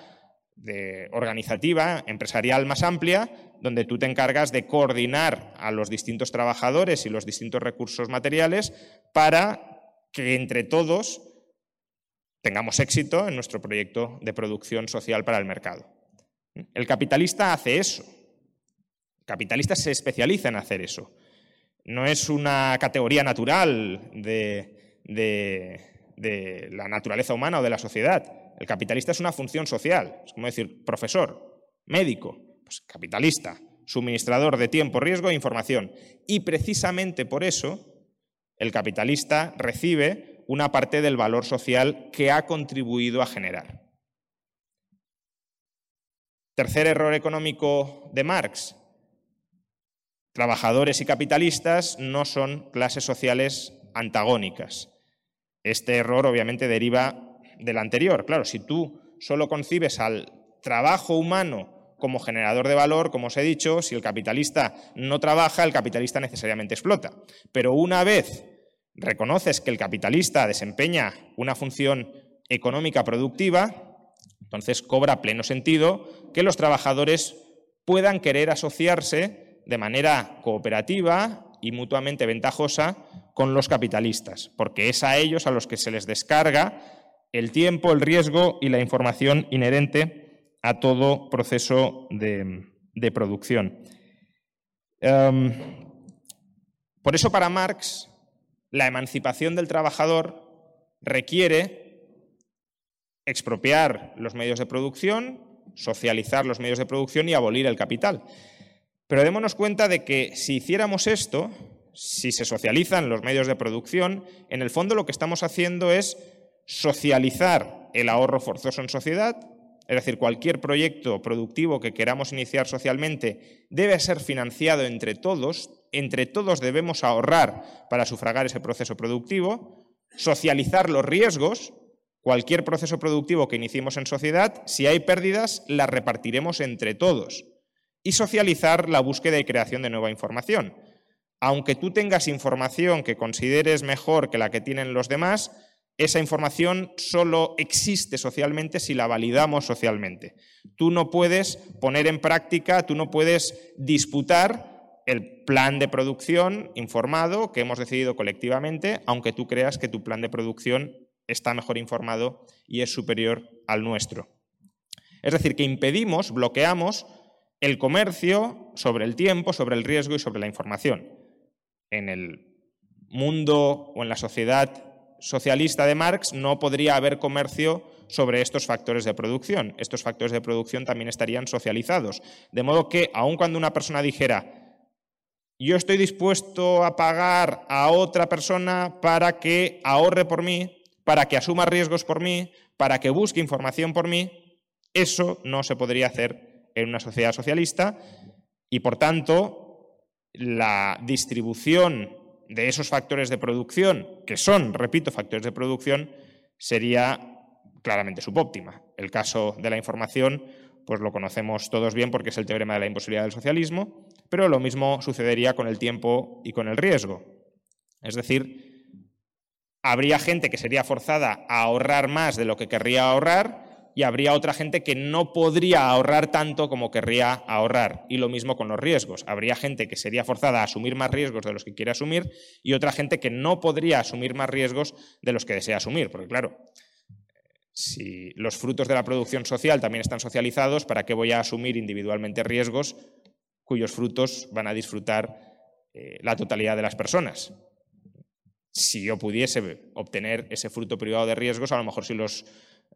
organizativa, 1.12 2.04
empresarial 2.08 2.66
más 2.66 2.84
amplia, 2.84 3.30
donde 3.62 3.86
tú 3.86 3.98
te 3.98 4.06
encargas 4.06 4.52
de 4.52 4.66
coordinar 4.66 5.54
a 5.58 5.72
los 5.72 5.90
distintos 5.90 6.32
trabajadores 6.32 7.06
y 7.06 7.10
los 7.10 7.26
distintos 7.26 7.62
recursos 7.62 8.10
materiales 8.10 8.74
para 9.14 9.82
que 10.12 10.36
entre 10.36 10.64
todos 10.64 11.22
tengamos 12.42 12.80
éxito 12.80 13.28
en 13.28 13.36
nuestro 13.36 13.62
proyecto 13.62 14.20
de 14.22 14.34
producción 14.34 14.88
social 14.88 15.24
para 15.24 15.38
el 15.38 15.46
mercado. 15.46 15.97
El 16.74 16.88
capitalista 16.88 17.54
hace 17.54 17.78
eso. 17.78 18.04
El 19.20 19.26
capitalista 19.26 19.76
se 19.76 19.92
especializa 19.92 20.50
en 20.50 20.56
hacer 20.56 20.82
eso. 20.82 21.12
No 21.86 22.06
es 22.06 22.30
una 22.30 22.78
categoría 22.80 23.24
natural 23.24 24.12
de, 24.14 24.74
la 26.72 26.88
naturaleza 26.88 27.34
humana 27.34 27.60
o 27.60 27.64
de 27.64 27.70
la 27.70 27.78
sociedad. 27.78 28.54
El 28.60 28.68
capitalista 28.68 29.12
es 29.12 29.20
una 29.20 29.32
función 29.32 29.68
social. 29.68 30.22
Es 30.26 30.34
como 30.34 30.48
decir, 30.48 30.84
profesor, 30.84 31.70
médico, 31.86 32.38
pues 32.64 32.82
capitalista, 32.82 33.60
suministrador 33.86 34.58
de 34.58 34.68
tiempo, 34.68 35.00
riesgo 35.00 35.30
e 35.30 35.34
información. 35.34 35.92
Y 36.26 36.42
precisamente 36.42 37.26
por 37.26 37.44
eso 37.44 37.94
el 38.58 38.72
capitalista 38.72 39.54
recibe 39.58 40.44
una 40.48 40.72
parte 40.72 41.02
del 41.02 41.18
valor 41.18 41.46
social 41.46 42.10
que 42.12 42.32
ha 42.32 42.46
contribuido 42.46 43.22
a 43.22 43.28
generar. 43.28 43.87
Tercer 46.58 46.88
error 46.88 47.14
económico 47.14 48.10
de 48.14 48.24
Marx. 48.24 48.76
Trabajadores 50.34 51.02
y 51.02 51.06
capitalistas 51.06 52.00
no 52.00 52.26
son 52.26 52.72
clases 52.72 53.04
sociales 53.04 53.74
antagónicas. 53.94 54.90
Este 55.62 55.98
error 55.98 56.26
obviamente 56.26 56.68
deriva 56.68 57.38
del 57.60 57.78
anterior. 57.78 58.26
Claro, 58.26 58.44
si 58.44 58.58
tú 58.58 59.00
solo 59.20 59.48
concibes 59.48 60.00
al 60.00 60.34
trabajo 60.64 61.16
humano 61.16 61.94
como 62.00 62.18
generador 62.18 62.68
de 62.68 62.74
valor, 62.74 63.12
como 63.12 63.28
os 63.28 63.38
he 63.38 63.44
dicho, 63.44 63.84
si 63.84 63.94
el 63.94 64.02
capitalista 64.02 64.74
no 64.96 65.20
trabaja, 65.20 65.64
el 65.64 65.72
capitalista 65.72 66.20
necesariamente 66.20 66.74
explota. 66.74 67.12
Pero 67.52 67.74
una 67.74 68.04
vez 68.04 68.46
reconoces 68.96 69.62
que 69.62 69.70
el 69.70 69.78
capitalista 69.78 70.48
desempeña 70.48 71.14
una 71.36 71.54
función 71.54 72.12
económica 72.50 73.04
productiva, 73.04 73.87
entonces 74.42 74.82
cobra 74.82 75.22
pleno 75.22 75.44
sentido 75.44 76.08
que 76.34 76.44
los 76.44 76.58
trabajadores 76.58 77.36
puedan 77.86 78.20
querer 78.20 78.50
asociarse 78.50 79.62
de 79.66 79.78
manera 79.78 80.40
cooperativa 80.44 81.52
y 81.62 81.72
mutuamente 81.72 82.26
ventajosa 82.26 82.98
con 83.34 83.54
los 83.54 83.68
capitalistas, 83.68 84.52
porque 84.58 84.90
es 84.90 85.04
a 85.04 85.18
ellos 85.18 85.48
a 85.48 85.52
los 85.52 85.68
que 85.68 85.78
se 85.78 85.92
les 85.92 86.06
descarga 86.06 86.82
el 87.32 87.52
tiempo, 87.52 87.92
el 87.92 88.02
riesgo 88.02 88.58
y 88.62 88.70
la 88.70 88.80
información 88.80 89.48
inherente 89.52 90.58
a 90.62 90.80
todo 90.80 91.30
proceso 91.30 92.08
de, 92.10 92.64
producción. 93.14 93.84
Em, 95.00 95.54
por 97.02 97.16
eso 97.16 97.32
para 97.32 97.50
Marx 97.50 98.10
la 98.72 98.88
emancipación 98.88 99.56
del 99.56 99.68
trabajador 99.68 100.44
requiere 101.02 101.87
expropiar 103.28 104.14
los 104.18 104.34
medios 104.34 104.58
de 104.58 104.66
producción, 104.66 105.42
socializar 105.76 106.46
los 106.46 106.60
medios 106.60 106.80
de 106.80 106.86
producción 106.86 107.30
y 107.30 107.36
abolir 107.36 107.68
el 107.68 107.76
capital. 107.76 108.24
Pero 109.08 109.24
démonos 109.24 109.54
cuenta 109.54 109.88
de 109.88 110.04
que 110.04 110.36
si 110.36 110.56
hiciéramos 110.56 111.06
esto, 111.06 111.52
si 111.94 112.32
se 112.32 112.46
socializan 112.46 113.10
los 113.10 113.24
medios 113.24 113.46
de 113.46 113.56
producción, 113.56 114.24
en 114.50 114.62
el 114.62 114.70
fondo 114.70 114.96
lo 114.96 115.06
que 115.06 115.12
estamos 115.12 115.44
haciendo 115.44 115.92
es 115.92 116.18
socializar 116.66 117.90
el 117.94 118.10
ahorro 118.10 118.40
forzoso 118.40 118.82
en 118.82 118.90
sociedad, 118.90 119.36
es 119.88 119.96
decir, 119.96 120.18
cualquier 120.18 120.60
proyecto 120.60 121.22
productivo 121.22 121.80
que 121.80 121.94
queramos 121.94 122.34
iniciar 122.34 122.68
socialmente 122.68 123.68
debe 123.70 124.00
ser 124.00 124.20
financiado 124.20 124.84
entre 124.84 125.16
todos, 125.16 125.70
entre 125.92 126.26
todos 126.26 126.60
debemos 126.60 127.04
ahorrar 127.04 127.88
para 127.90 128.06
sufragar 128.06 128.46
ese 128.46 128.60
proceso 128.60 128.98
productivo, 128.98 129.86
socializar 130.16 130.90
los 130.90 131.06
riesgos, 131.06 131.74
Cualquier 132.28 132.66
proceso 132.66 133.00
productivo 133.00 133.48
que 133.48 133.56
iniciemos 133.56 133.96
en 133.96 134.06
sociedad, 134.06 134.62
si 134.66 134.86
hay 134.86 135.00
pérdidas, 135.00 135.64
las 135.70 135.90
repartiremos 135.90 136.60
entre 136.60 136.94
todos. 136.94 137.46
Y 138.04 138.12
socializar 138.12 138.90
la 138.90 139.00
búsqueda 139.00 139.40
y 139.40 139.46
creación 139.46 139.82
de 139.82 139.90
nueva 139.90 140.12
información. 140.12 140.76
Aunque 141.40 141.74
tú 141.74 141.92
tengas 141.92 142.28
información 142.28 143.04
que 143.04 143.16
consideres 143.16 143.82
mejor 143.82 144.30
que 144.30 144.38
la 144.38 144.52
que 144.52 144.60
tienen 144.60 144.94
los 144.94 145.08
demás, 145.08 145.52
esa 145.98 146.20
información 146.20 146.92
solo 146.98 147.56
existe 147.58 148.18
socialmente 148.18 148.82
si 148.82 148.94
la 148.94 149.08
validamos 149.08 149.64
socialmente. 149.64 150.36
Tú 150.76 150.92
no 150.92 151.10
puedes 151.10 151.56
poner 151.80 152.08
en 152.08 152.20
práctica, 152.20 152.86
tú 152.86 152.94
no 152.94 153.10
puedes 153.10 153.74
disputar 153.78 155.00
el 155.06 155.46
plan 155.46 155.80
de 155.80 155.88
producción 155.88 156.72
informado 156.76 157.54
que 157.54 157.62
hemos 157.62 157.80
decidido 157.80 158.18
colectivamente, 158.18 159.00
aunque 159.06 159.32
tú 159.32 159.48
creas 159.48 159.78
que 159.78 159.88
tu 159.88 160.04
plan 160.04 160.20
de 160.20 160.28
producción 160.28 161.07
está 161.28 161.54
mejor 161.54 161.78
informado 161.78 162.46
y 162.68 162.82
es 162.82 162.92
superior 162.92 163.50
al 163.68 163.84
nuestro. 163.84 164.28
Es 165.22 165.34
decir, 165.34 165.56
que 165.56 165.64
impedimos, 165.64 166.32
bloqueamos 166.32 167.06
el 167.60 167.78
comercio 167.78 168.72
sobre 168.76 169.06
el 169.06 169.16
tiempo, 169.16 169.54
sobre 169.54 169.76
el 169.76 169.84
riesgo 169.84 170.16
y 170.16 170.20
sobre 170.20 170.40
la 170.40 170.48
información. 170.48 171.08
En 171.90 172.10
el 172.10 172.56
mundo 173.10 173.94
o 173.96 174.04
en 174.04 174.10
la 174.10 174.16
sociedad 174.16 174.84
socialista 175.20 175.86
de 175.86 175.96
Marx 175.96 176.34
no 176.34 176.60
podría 176.60 176.96
haber 176.96 177.18
comercio 177.18 177.84
sobre 178.08 178.42
estos 178.42 178.66
factores 178.66 179.04
de 179.06 179.14
producción. 179.14 179.76
Estos 179.78 180.04
factores 180.04 180.32
de 180.32 180.42
producción 180.42 180.86
también 180.86 181.10
estarían 181.10 181.48
socializados. 181.48 182.22
De 182.52 182.64
modo 182.64 182.90
que, 182.90 183.10
aun 183.14 183.36
cuando 183.36 183.58
una 183.58 183.74
persona 183.74 184.02
dijera, 184.02 184.58
yo 185.60 185.76
estoy 185.76 185.98
dispuesto 185.98 186.84
a 186.86 186.96
pagar 186.96 187.66
a 187.68 187.90
otra 187.90 188.30
persona 188.30 189.00
para 189.02 189.40
que 189.40 189.82
ahorre 189.84 190.26
por 190.26 190.44
mí, 190.44 190.77
para 191.08 191.30
que 191.30 191.38
asuma 191.38 191.66
riesgos 191.66 192.04
por 192.04 192.20
mí, 192.20 192.52
para 192.76 193.00
que 193.00 193.10
busque 193.10 193.40
información 193.40 193.94
por 193.94 194.10
mí, 194.10 194.60
eso 194.94 195.40
no 195.46 195.64
se 195.64 195.78
podría 195.78 196.08
hacer 196.08 196.68
en 196.76 196.90
una 196.90 197.00
sociedad 197.00 197.32
socialista 197.32 197.98
y, 198.70 198.82
por 198.82 198.98
tanto, 198.98 200.02
la 200.34 201.00
distribución 201.04 202.10
de 202.50 202.68
esos 202.68 202.90
factores 202.90 203.30
de 203.30 203.38
producción, 203.38 204.06
que 204.28 204.36
son, 204.36 204.74
repito, 204.74 205.10
factores 205.10 205.44
de 205.44 205.54
producción, 205.54 206.12
sería 206.58 207.18
claramente 207.84 208.22
subóptima. 208.22 208.84
El 208.98 209.10
caso 209.10 209.56
de 209.62 209.70
la 209.70 209.78
información, 209.78 210.44
pues 210.86 211.00
lo 211.00 211.14
conocemos 211.14 211.70
todos 211.70 211.94
bien 211.94 212.12
porque 212.12 212.32
es 212.32 212.38
el 212.38 212.46
teorema 212.46 212.74
de 212.74 212.82
la 212.82 212.88
imposibilidad 212.88 213.24
del 213.24 213.32
socialismo, 213.32 214.10
pero 214.28 214.50
lo 214.50 214.60
mismo 214.60 215.02
sucedería 215.02 215.54
con 215.54 215.70
el 215.70 215.80
tiempo 215.80 216.42
y 216.44 216.52
con 216.52 216.68
el 216.68 216.76
riesgo. 216.76 217.24
Es 218.02 218.16
decir, 218.16 218.67
habría 219.92 220.20
gente 220.20 220.50
que 220.50 220.58
sería 220.58 220.84
forzada 220.84 221.46
a 221.48 221.62
ahorrar 221.62 222.10
más 222.10 222.36
de 222.36 222.44
lo 222.44 222.58
que 222.58 222.68
querría 222.68 223.10
ahorrar 223.10 223.92
y 223.96 224.04
habría 224.04 224.34
otra 224.34 224.54
gente 224.54 224.84
que 224.84 224.96
no 224.96 225.32
podría 225.32 225.90
ahorrar 225.90 226.30
tanto 226.30 226.70
como 226.70 226.92
querría 226.92 227.34
ahorrar. 227.34 228.06
Y 228.10 228.18
lo 228.18 228.28
mismo 228.28 228.58
con 228.58 228.68
los 228.68 228.78
riesgos. 228.78 229.24
Habría 229.28 229.56
gente 229.56 229.88
que 229.88 229.96
sería 229.96 230.26
forzada 230.26 230.60
a 230.60 230.66
asumir 230.66 230.96
más 230.96 231.10
riesgos 231.10 231.44
de 231.44 231.54
los 231.54 231.64
que 231.64 231.74
quiere 231.74 231.92
asumir 231.92 232.30
y 232.62 232.74
otra 232.74 232.92
gente 232.92 233.20
que 233.20 233.32
no 233.32 233.60
podría 233.60 234.02
asumir 234.02 234.36
más 234.36 234.50
riesgos 234.50 234.94
de 235.22 235.32
los 235.32 235.46
que 235.46 235.54
desea 235.54 235.78
asumir. 235.78 236.12
Porque 236.12 236.28
claro, 236.28 236.58
si 237.72 238.32
los 238.36 238.58
frutos 238.58 238.88
de 238.90 238.94
la 238.94 239.06
producción 239.06 239.46
social 239.46 239.80
también 239.80 240.02
están 240.02 240.20
socializados, 240.20 240.86
¿para 240.86 241.06
qué 241.06 241.14
voy 241.14 241.32
a 241.32 241.40
asumir 241.40 241.78
individualmente 241.78 242.44
riesgos 242.44 242.98
cuyos 243.64 243.92
frutos 243.94 244.50
van 244.52 244.68
a 244.68 244.74
disfrutar 244.74 245.40
eh, 245.94 246.20
la 246.22 246.36
totalidad 246.36 246.76
de 246.76 246.82
las 246.82 246.96
personas? 246.96 247.54
Si 248.78 249.04
yo 249.04 249.18
pudiese 249.18 249.90
obtener 249.96 250.48
ese 250.50 250.70
fruto 250.70 250.98
privado 250.98 251.26
de 251.26 251.36
riesgos, 251.36 251.72
a 251.72 251.78
lo 251.78 251.84
mejor 251.84 252.06
sí 252.06 252.14
los 252.14 252.46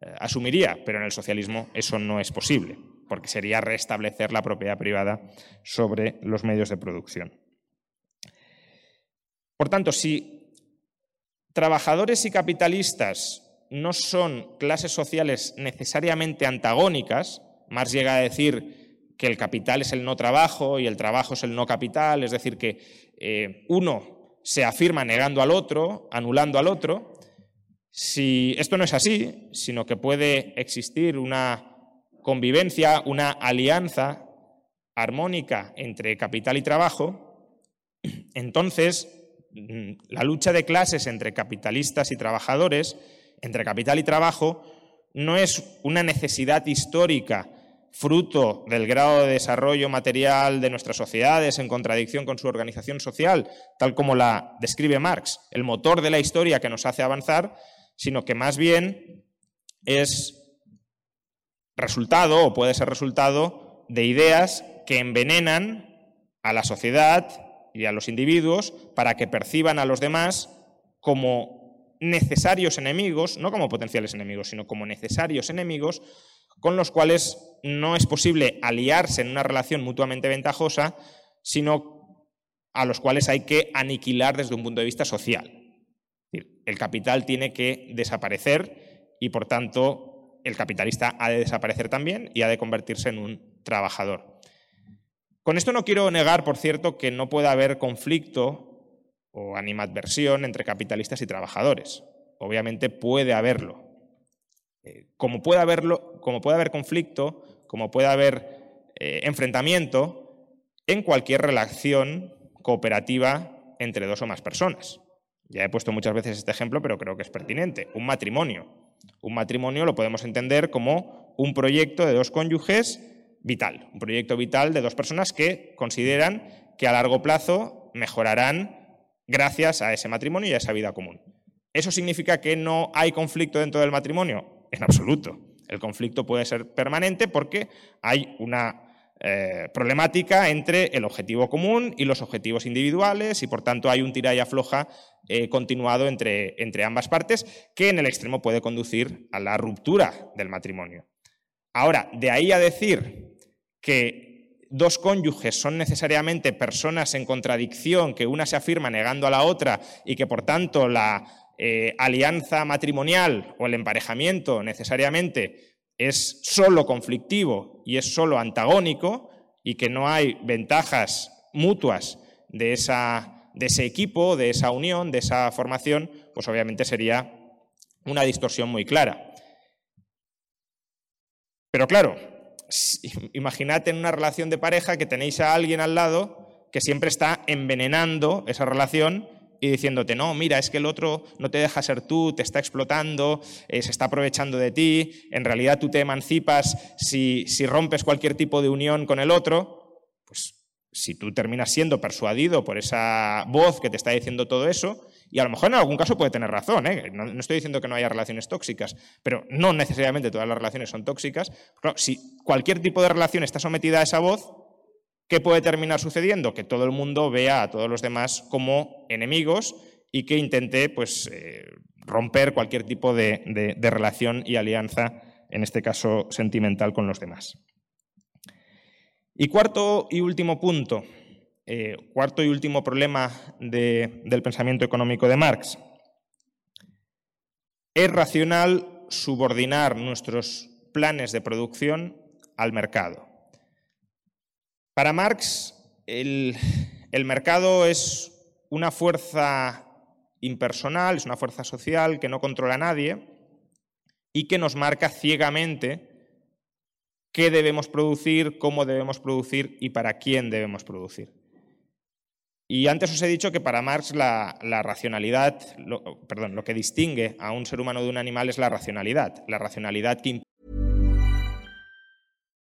eh, 0.00 0.14
asumiría, 0.18 0.78
pero 0.86 0.98
en 0.98 1.04
el 1.04 1.12
socialismo 1.12 1.68
eso 1.74 1.98
no 1.98 2.20
es 2.20 2.30
posible, 2.30 2.78
porque 3.08 3.28
sería 3.28 3.60
restablecer 3.60 4.32
la 4.32 4.42
propiedad 4.42 4.78
privada 4.78 5.20
sobre 5.64 6.18
los 6.22 6.44
medios 6.44 6.68
de 6.68 6.76
producción. 6.76 7.32
Por 9.56 9.68
tanto, 9.68 9.92
si 9.92 10.52
trabajadores 11.52 12.24
y 12.24 12.30
capitalistas 12.30 13.42
no 13.70 13.92
son 13.92 14.56
clases 14.58 14.92
sociales 14.92 15.54
necesariamente 15.56 16.46
antagónicas, 16.46 17.42
Marx 17.68 17.92
llega 17.92 18.16
a 18.16 18.20
decir 18.20 19.14
que 19.16 19.26
el 19.26 19.36
capital 19.36 19.82
es 19.82 19.92
el 19.92 20.04
no 20.04 20.16
trabajo 20.16 20.78
y 20.78 20.86
el 20.86 20.96
trabajo 20.96 21.34
es 21.34 21.42
el 21.42 21.54
no 21.54 21.66
capital, 21.66 22.22
es 22.22 22.30
decir, 22.30 22.58
que 22.58 22.78
eh, 23.18 23.64
uno 23.68 24.11
se 24.42 24.64
afirma 24.64 25.04
negando 25.04 25.42
al 25.42 25.50
otro, 25.50 26.08
anulando 26.10 26.58
al 26.58 26.68
otro. 26.68 27.18
Si 27.90 28.54
esto 28.58 28.76
no 28.76 28.84
es 28.84 28.94
así, 28.94 29.48
sino 29.52 29.86
que 29.86 29.96
puede 29.96 30.58
existir 30.60 31.18
una 31.18 31.64
convivencia, 32.22 33.02
una 33.04 33.30
alianza 33.30 34.24
armónica 34.94 35.72
entre 35.76 36.16
capital 36.16 36.56
y 36.56 36.62
trabajo, 36.62 37.58
entonces 38.34 39.08
mm, 39.52 39.92
la 40.08 40.24
lucha 40.24 40.52
de 40.52 40.64
clases 40.64 41.06
entre 41.06 41.32
capitalistas 41.32 42.10
y 42.12 42.16
trabajadores, 42.16 42.96
entre 43.40 43.64
capital 43.64 43.98
y 43.98 44.04
trabajo, 44.04 44.64
no 45.14 45.36
es 45.36 45.78
una 45.82 46.02
necesidad 46.02 46.64
histórica 46.66 47.48
fruto 47.92 48.64
del 48.68 48.86
grado 48.86 49.22
de 49.22 49.34
desarrollo 49.34 49.88
material 49.88 50.60
de 50.60 50.70
nuestras 50.70 50.96
sociedades 50.96 51.58
en 51.58 51.68
contradicción 51.68 52.24
con 52.24 52.38
su 52.38 52.48
organización 52.48 53.00
social, 53.00 53.50
tal 53.78 53.94
como 53.94 54.14
la 54.14 54.56
describe 54.60 54.98
Marx, 54.98 55.40
el 55.50 55.62
motor 55.62 56.00
de 56.00 56.10
la 56.10 56.18
historia 56.18 56.60
que 56.60 56.70
nos 56.70 56.86
hace 56.86 57.02
avanzar, 57.02 57.54
sino 57.96 58.24
que 58.24 58.34
más 58.34 58.56
bien 58.56 59.24
es 59.84 60.42
resultado 61.76 62.44
o 62.44 62.54
puede 62.54 62.74
ser 62.74 62.88
resultado 62.88 63.84
de 63.88 64.04
ideas 64.04 64.64
que 64.86 64.98
envenenan 64.98 65.88
a 66.42 66.52
la 66.52 66.64
sociedad 66.64 67.28
y 67.74 67.84
a 67.84 67.92
los 67.92 68.08
individuos 68.08 68.72
para 68.94 69.16
que 69.16 69.28
perciban 69.28 69.78
a 69.78 69.84
los 69.84 70.00
demás 70.00 70.48
como 71.00 71.96
necesarios 72.00 72.78
enemigos, 72.78 73.38
no 73.38 73.50
como 73.50 73.68
potenciales 73.68 74.14
enemigos, 74.14 74.48
sino 74.48 74.66
como 74.66 74.86
necesarios 74.86 75.50
enemigos 75.50 76.02
con 76.62 76.76
los 76.76 76.92
cuales 76.92 77.58
no 77.64 77.96
es 77.96 78.06
posible 78.06 78.60
aliarse 78.62 79.20
en 79.20 79.28
una 79.28 79.42
relación 79.42 79.82
mutuamente 79.82 80.28
ventajosa, 80.28 80.96
sino 81.42 82.30
a 82.72 82.86
los 82.86 83.00
cuales 83.00 83.28
hay 83.28 83.40
que 83.40 83.70
aniquilar 83.74 84.36
desde 84.36 84.54
un 84.54 84.62
punto 84.62 84.80
de 84.80 84.86
vista 84.86 85.04
social. 85.04 85.74
El 86.30 86.78
capital 86.78 87.26
tiene 87.26 87.52
que 87.52 87.90
desaparecer 87.94 89.16
y, 89.18 89.30
por 89.30 89.46
tanto, 89.46 90.40
el 90.44 90.56
capitalista 90.56 91.16
ha 91.18 91.30
de 91.30 91.40
desaparecer 91.40 91.88
también 91.88 92.30
y 92.32 92.42
ha 92.42 92.48
de 92.48 92.58
convertirse 92.58 93.08
en 93.08 93.18
un 93.18 93.60
trabajador. 93.64 94.38
Con 95.42 95.58
esto 95.58 95.72
no 95.72 95.84
quiero 95.84 96.08
negar, 96.12 96.44
por 96.44 96.56
cierto, 96.56 96.96
que 96.96 97.10
no 97.10 97.28
pueda 97.28 97.50
haber 97.50 97.78
conflicto 97.78 98.68
o 99.32 99.56
animadversión 99.56 100.44
entre 100.44 100.64
capitalistas 100.64 101.20
y 101.22 101.26
trabajadores. 101.26 102.04
Obviamente 102.38 102.88
puede 102.88 103.34
haberlo. 103.34 103.91
Eh, 104.84 105.06
como, 105.16 105.42
puede 105.42 105.60
haberlo 105.60 106.20
como 106.20 106.40
puede 106.40 106.56
haber 106.56 106.70
conflicto, 106.70 107.44
como 107.66 107.90
puede 107.90 108.08
haber 108.08 108.90
eh, 108.98 109.20
enfrentamiento 109.24 110.58
en 110.86 111.02
cualquier 111.02 111.42
relación 111.42 112.34
cooperativa 112.62 113.76
entre 113.78 114.06
dos 114.06 114.22
o 114.22 114.26
más 114.26 114.42
personas. 114.42 115.00
Ya 115.48 115.64
he 115.64 115.68
puesto 115.68 115.92
muchas 115.92 116.14
veces 116.14 116.38
este 116.38 116.50
ejemplo, 116.50 116.80
pero 116.80 116.98
creo 116.98 117.16
que 117.16 117.22
es 117.22 117.30
pertinente. 117.30 117.88
Un 117.94 118.06
matrimonio. 118.06 118.66
Un 119.20 119.34
matrimonio 119.34 119.84
lo 119.84 119.94
podemos 119.94 120.24
entender 120.24 120.70
como 120.70 121.34
un 121.36 121.54
proyecto 121.54 122.06
de 122.06 122.14
dos 122.14 122.30
cónyuges 122.30 123.00
vital, 123.42 123.88
un 123.92 123.98
proyecto 123.98 124.36
vital 124.36 124.72
de 124.72 124.80
dos 124.80 124.94
personas 124.94 125.32
que 125.32 125.74
consideran 125.76 126.48
que 126.78 126.86
a 126.86 126.92
largo 126.92 127.22
plazo 127.22 127.90
mejorarán 127.94 128.98
gracias 129.26 129.82
a 129.82 129.92
ese 129.92 130.08
matrimonio 130.08 130.50
y 130.50 130.54
a 130.54 130.58
esa 130.58 130.72
vida 130.72 130.92
común. 130.92 131.20
¿Eso 131.72 131.90
significa 131.90 132.40
que 132.40 132.56
no 132.56 132.90
hay 132.94 133.12
conflicto 133.12 133.58
dentro 133.58 133.80
del 133.80 133.90
matrimonio? 133.90 134.61
En 134.72 134.82
absoluto. 134.82 135.38
El 135.68 135.78
conflicto 135.78 136.26
puede 136.26 136.44
ser 136.44 136.74
permanente 136.74 137.28
porque 137.28 137.68
hay 138.02 138.34
una 138.40 138.92
eh, 139.20 139.68
problemática 139.72 140.48
entre 140.48 140.86
el 140.86 141.04
objetivo 141.04 141.48
común 141.48 141.94
y 141.96 142.06
los 142.06 142.22
objetivos 142.22 142.66
individuales 142.66 143.44
y 143.44 143.46
por 143.46 143.62
tanto 143.62 143.88
hay 143.88 144.02
un 144.02 144.12
tira 144.12 144.34
y 144.34 144.40
afloja 144.40 144.88
eh, 145.28 145.48
continuado 145.48 146.08
entre, 146.08 146.60
entre 146.60 146.82
ambas 146.82 147.08
partes 147.08 147.46
que 147.76 147.88
en 147.88 148.00
el 148.00 148.06
extremo 148.06 148.42
puede 148.42 148.60
conducir 148.60 149.28
a 149.30 149.38
la 149.38 149.56
ruptura 149.56 150.32
del 150.34 150.48
matrimonio. 150.48 151.06
Ahora, 151.72 152.10
de 152.12 152.32
ahí 152.32 152.50
a 152.50 152.58
decir 152.58 153.36
que 153.80 154.58
dos 154.70 154.98
cónyuges 154.98 155.60
son 155.60 155.78
necesariamente 155.78 156.52
personas 156.52 157.14
en 157.14 157.24
contradicción, 157.24 158.14
que 158.14 158.26
una 158.26 158.46
se 158.46 158.56
afirma 158.56 158.90
negando 158.90 159.26
a 159.26 159.30
la 159.30 159.44
otra 159.44 159.80
y 160.04 160.16
que 160.16 160.26
por 160.26 160.42
tanto 160.42 160.88
la 160.88 161.24
eh, 161.64 161.94
alianza 161.96 162.64
matrimonial 162.64 163.54
o 163.56 163.66
el 163.66 163.74
emparejamiento 163.74 164.64
necesariamente 164.64 165.76
es 165.96 166.40
solo 166.42 166.84
conflictivo 166.86 167.84
y 167.86 167.98
es 167.98 168.12
solo 168.12 168.40
antagónico 168.40 169.30
y 169.62 169.76
que 169.76 169.88
no 169.88 170.08
hay 170.08 170.36
ventajas 170.42 171.30
mutuas 171.52 172.18
de, 172.48 172.72
esa, 172.72 173.48
de 173.54 173.66
ese 173.66 173.84
equipo, 173.84 174.36
de 174.36 174.50
esa 174.50 174.72
unión, 174.72 175.12
de 175.12 175.18
esa 175.18 175.52
formación, 175.52 176.10
pues 176.34 176.48
obviamente 176.48 176.84
sería 176.84 177.32
una 178.06 178.22
distorsión 178.22 178.68
muy 178.68 178.84
clara. 178.84 179.32
Pero 181.70 181.86
claro, 181.86 182.16
imaginad 183.34 183.86
en 183.86 183.98
una 183.98 184.10
relación 184.10 184.50
de 184.50 184.58
pareja 184.58 184.96
que 184.96 185.06
tenéis 185.06 185.38
a 185.38 185.54
alguien 185.54 185.78
al 185.78 185.94
lado 185.94 186.66
que 186.72 186.80
siempre 186.80 187.08
está 187.08 187.44
envenenando 187.46 188.44
esa 188.48 188.64
relación 188.64 189.28
y 189.62 189.70
diciéndote, 189.70 190.16
no, 190.16 190.34
mira, 190.34 190.58
es 190.58 190.70
que 190.70 190.78
el 190.78 190.86
otro 190.86 191.22
no 191.38 191.48
te 191.48 191.58
deja 191.58 191.82
ser 191.82 192.00
tú, 192.00 192.32
te 192.32 192.42
está 192.42 192.58
explotando, 192.58 193.40
eh, 193.68 193.80
se 193.80 193.92
está 193.92 194.06
aprovechando 194.06 194.58
de 194.58 194.72
ti, 194.72 195.28
en 195.30 195.44
realidad 195.44 195.78
tú 195.78 195.88
te 195.88 196.00
emancipas 196.00 196.76
si, 196.98 197.46
si 197.46 197.64
rompes 197.64 198.02
cualquier 198.02 198.34
tipo 198.34 198.60
de 198.60 198.68
unión 198.68 199.06
con 199.06 199.20
el 199.20 199.30
otro, 199.30 200.02
pues 200.26 200.56
si 200.90 201.14
tú 201.14 201.32
terminas 201.32 201.70
siendo 201.70 202.00
persuadido 202.00 202.64
por 202.64 202.76
esa 202.76 203.44
voz 203.46 203.80
que 203.80 203.88
te 203.88 203.96
está 203.96 204.10
diciendo 204.10 204.48
todo 204.48 204.68
eso, 204.68 205.06
y 205.30 205.38
a 205.38 205.44
lo 205.44 205.50
mejor 205.50 205.68
en 205.68 205.76
algún 205.76 205.96
caso 205.96 206.18
puede 206.18 206.32
tener 206.32 206.50
razón, 206.50 206.88
¿eh? 206.88 207.10
no, 207.12 207.24
estoy 207.38 207.54
diciendo 207.54 207.80
que 207.80 207.86
no 207.86 207.94
haya 207.94 208.08
relaciones 208.08 208.48
tóxicas, 208.48 208.96
pero 209.22 209.44
no 209.48 209.72
necesariamente 209.72 210.32
todas 210.32 210.48
las 210.48 210.58
relaciones 210.58 210.90
son 210.90 211.04
tóxicas. 211.04 211.52
si 211.94 212.36
cualquier 212.42 212.80
tipo 212.80 213.00
de 213.00 213.10
relación 213.10 213.44
está 213.44 213.60
sometida 213.60 214.00
a 214.00 214.02
esa 214.02 214.18
voz, 214.18 214.61
¿qué 215.32 215.40
puede 215.40 215.62
terminar 215.62 215.98
sucediendo? 215.98 216.52
Que 216.52 216.62
todo 216.62 216.84
el 216.84 216.90
mundo 216.90 217.30
vea 217.30 217.62
a 217.62 217.70
todos 217.70 217.88
los 217.88 218.02
demás 218.02 218.44
como 218.50 219.06
enemigos 219.08 219.74
y 220.12 220.26
que 220.26 220.36
intente 220.36 220.90
pues, 220.90 221.26
eh, 221.32 221.64
romper 222.04 222.52
cualquier 222.52 222.82
tipo 222.82 223.14
de 223.14 223.74
relación 223.80 224.42
y 224.44 224.56
alianza, 224.56 225.22
en 225.48 225.62
este 225.62 225.80
caso 225.80 226.26
sentimental, 226.28 226.92
con 226.92 227.06
los 227.06 227.18
demás. 227.18 227.56
Y 229.34 229.48
cuarto 229.48 230.06
y 230.10 230.20
último 230.20 230.60
punto, 230.60 231.02
eh, 231.64 231.96
cuarto 232.12 232.42
y 232.42 232.48
último 232.48 232.84
problema 232.84 233.32
del 233.58 234.42
pensamiento 234.42 234.84
económico 234.84 235.28
de 235.28 235.38
Marx. 235.38 235.78
Es 237.94 238.10
racional 238.10 238.86
subordinar 239.08 239.96
nuestros 239.96 240.68
planes 240.92 241.32
de 241.32 241.40
producción 241.40 242.18
al 242.58 242.74
mercado. 242.74 243.31
Para 244.94 245.14
Marx, 245.14 245.74
el, 246.06 246.54
mercado 247.24 247.86
es 247.86 248.30
una 248.68 248.90
fuerza 248.90 249.86
impersonal, 250.40 251.16
es 251.16 251.24
una 251.24 251.38
fuerza 251.38 251.64
social 251.64 252.20
que 252.20 252.28
no 252.28 252.40
controla 252.40 252.74
a 252.74 252.78
nadie 252.78 253.26
y 254.34 254.48
que 254.48 254.58
nos 254.58 254.76
marca 254.76 255.08
ciegamente 255.08 256.10
qué 257.32 257.50
debemos 257.50 257.88
producir, 257.88 258.58
cómo 258.58 258.84
debemos 258.84 259.18
producir 259.18 259.78
y 259.80 259.90
para 259.90 260.18
quién 260.18 260.50
debemos 260.50 260.84
producir. 260.84 261.32
Y 262.68 262.86
antes 262.88 263.12
os 263.12 263.22
he 263.22 263.28
dicho 263.28 263.50
que 263.50 263.60
para 263.60 263.80
Marx 263.80 264.14
la, 264.14 264.58
la 264.62 264.82
racionalidad, 264.82 265.74
lo, 265.78 266.20
perdón, 266.26 266.54
lo 266.54 266.64
que 266.64 266.74
distingue 266.74 267.36
a 267.38 267.52
un 267.52 267.64
ser 267.64 267.80
humano 267.80 268.02
de 268.02 268.10
un 268.10 268.18
animal 268.18 268.50
es 268.50 268.58
la 268.58 268.68
racionalidad, 268.68 269.42
la 269.48 269.58
racionalidad 269.58 270.20
que 270.20 270.42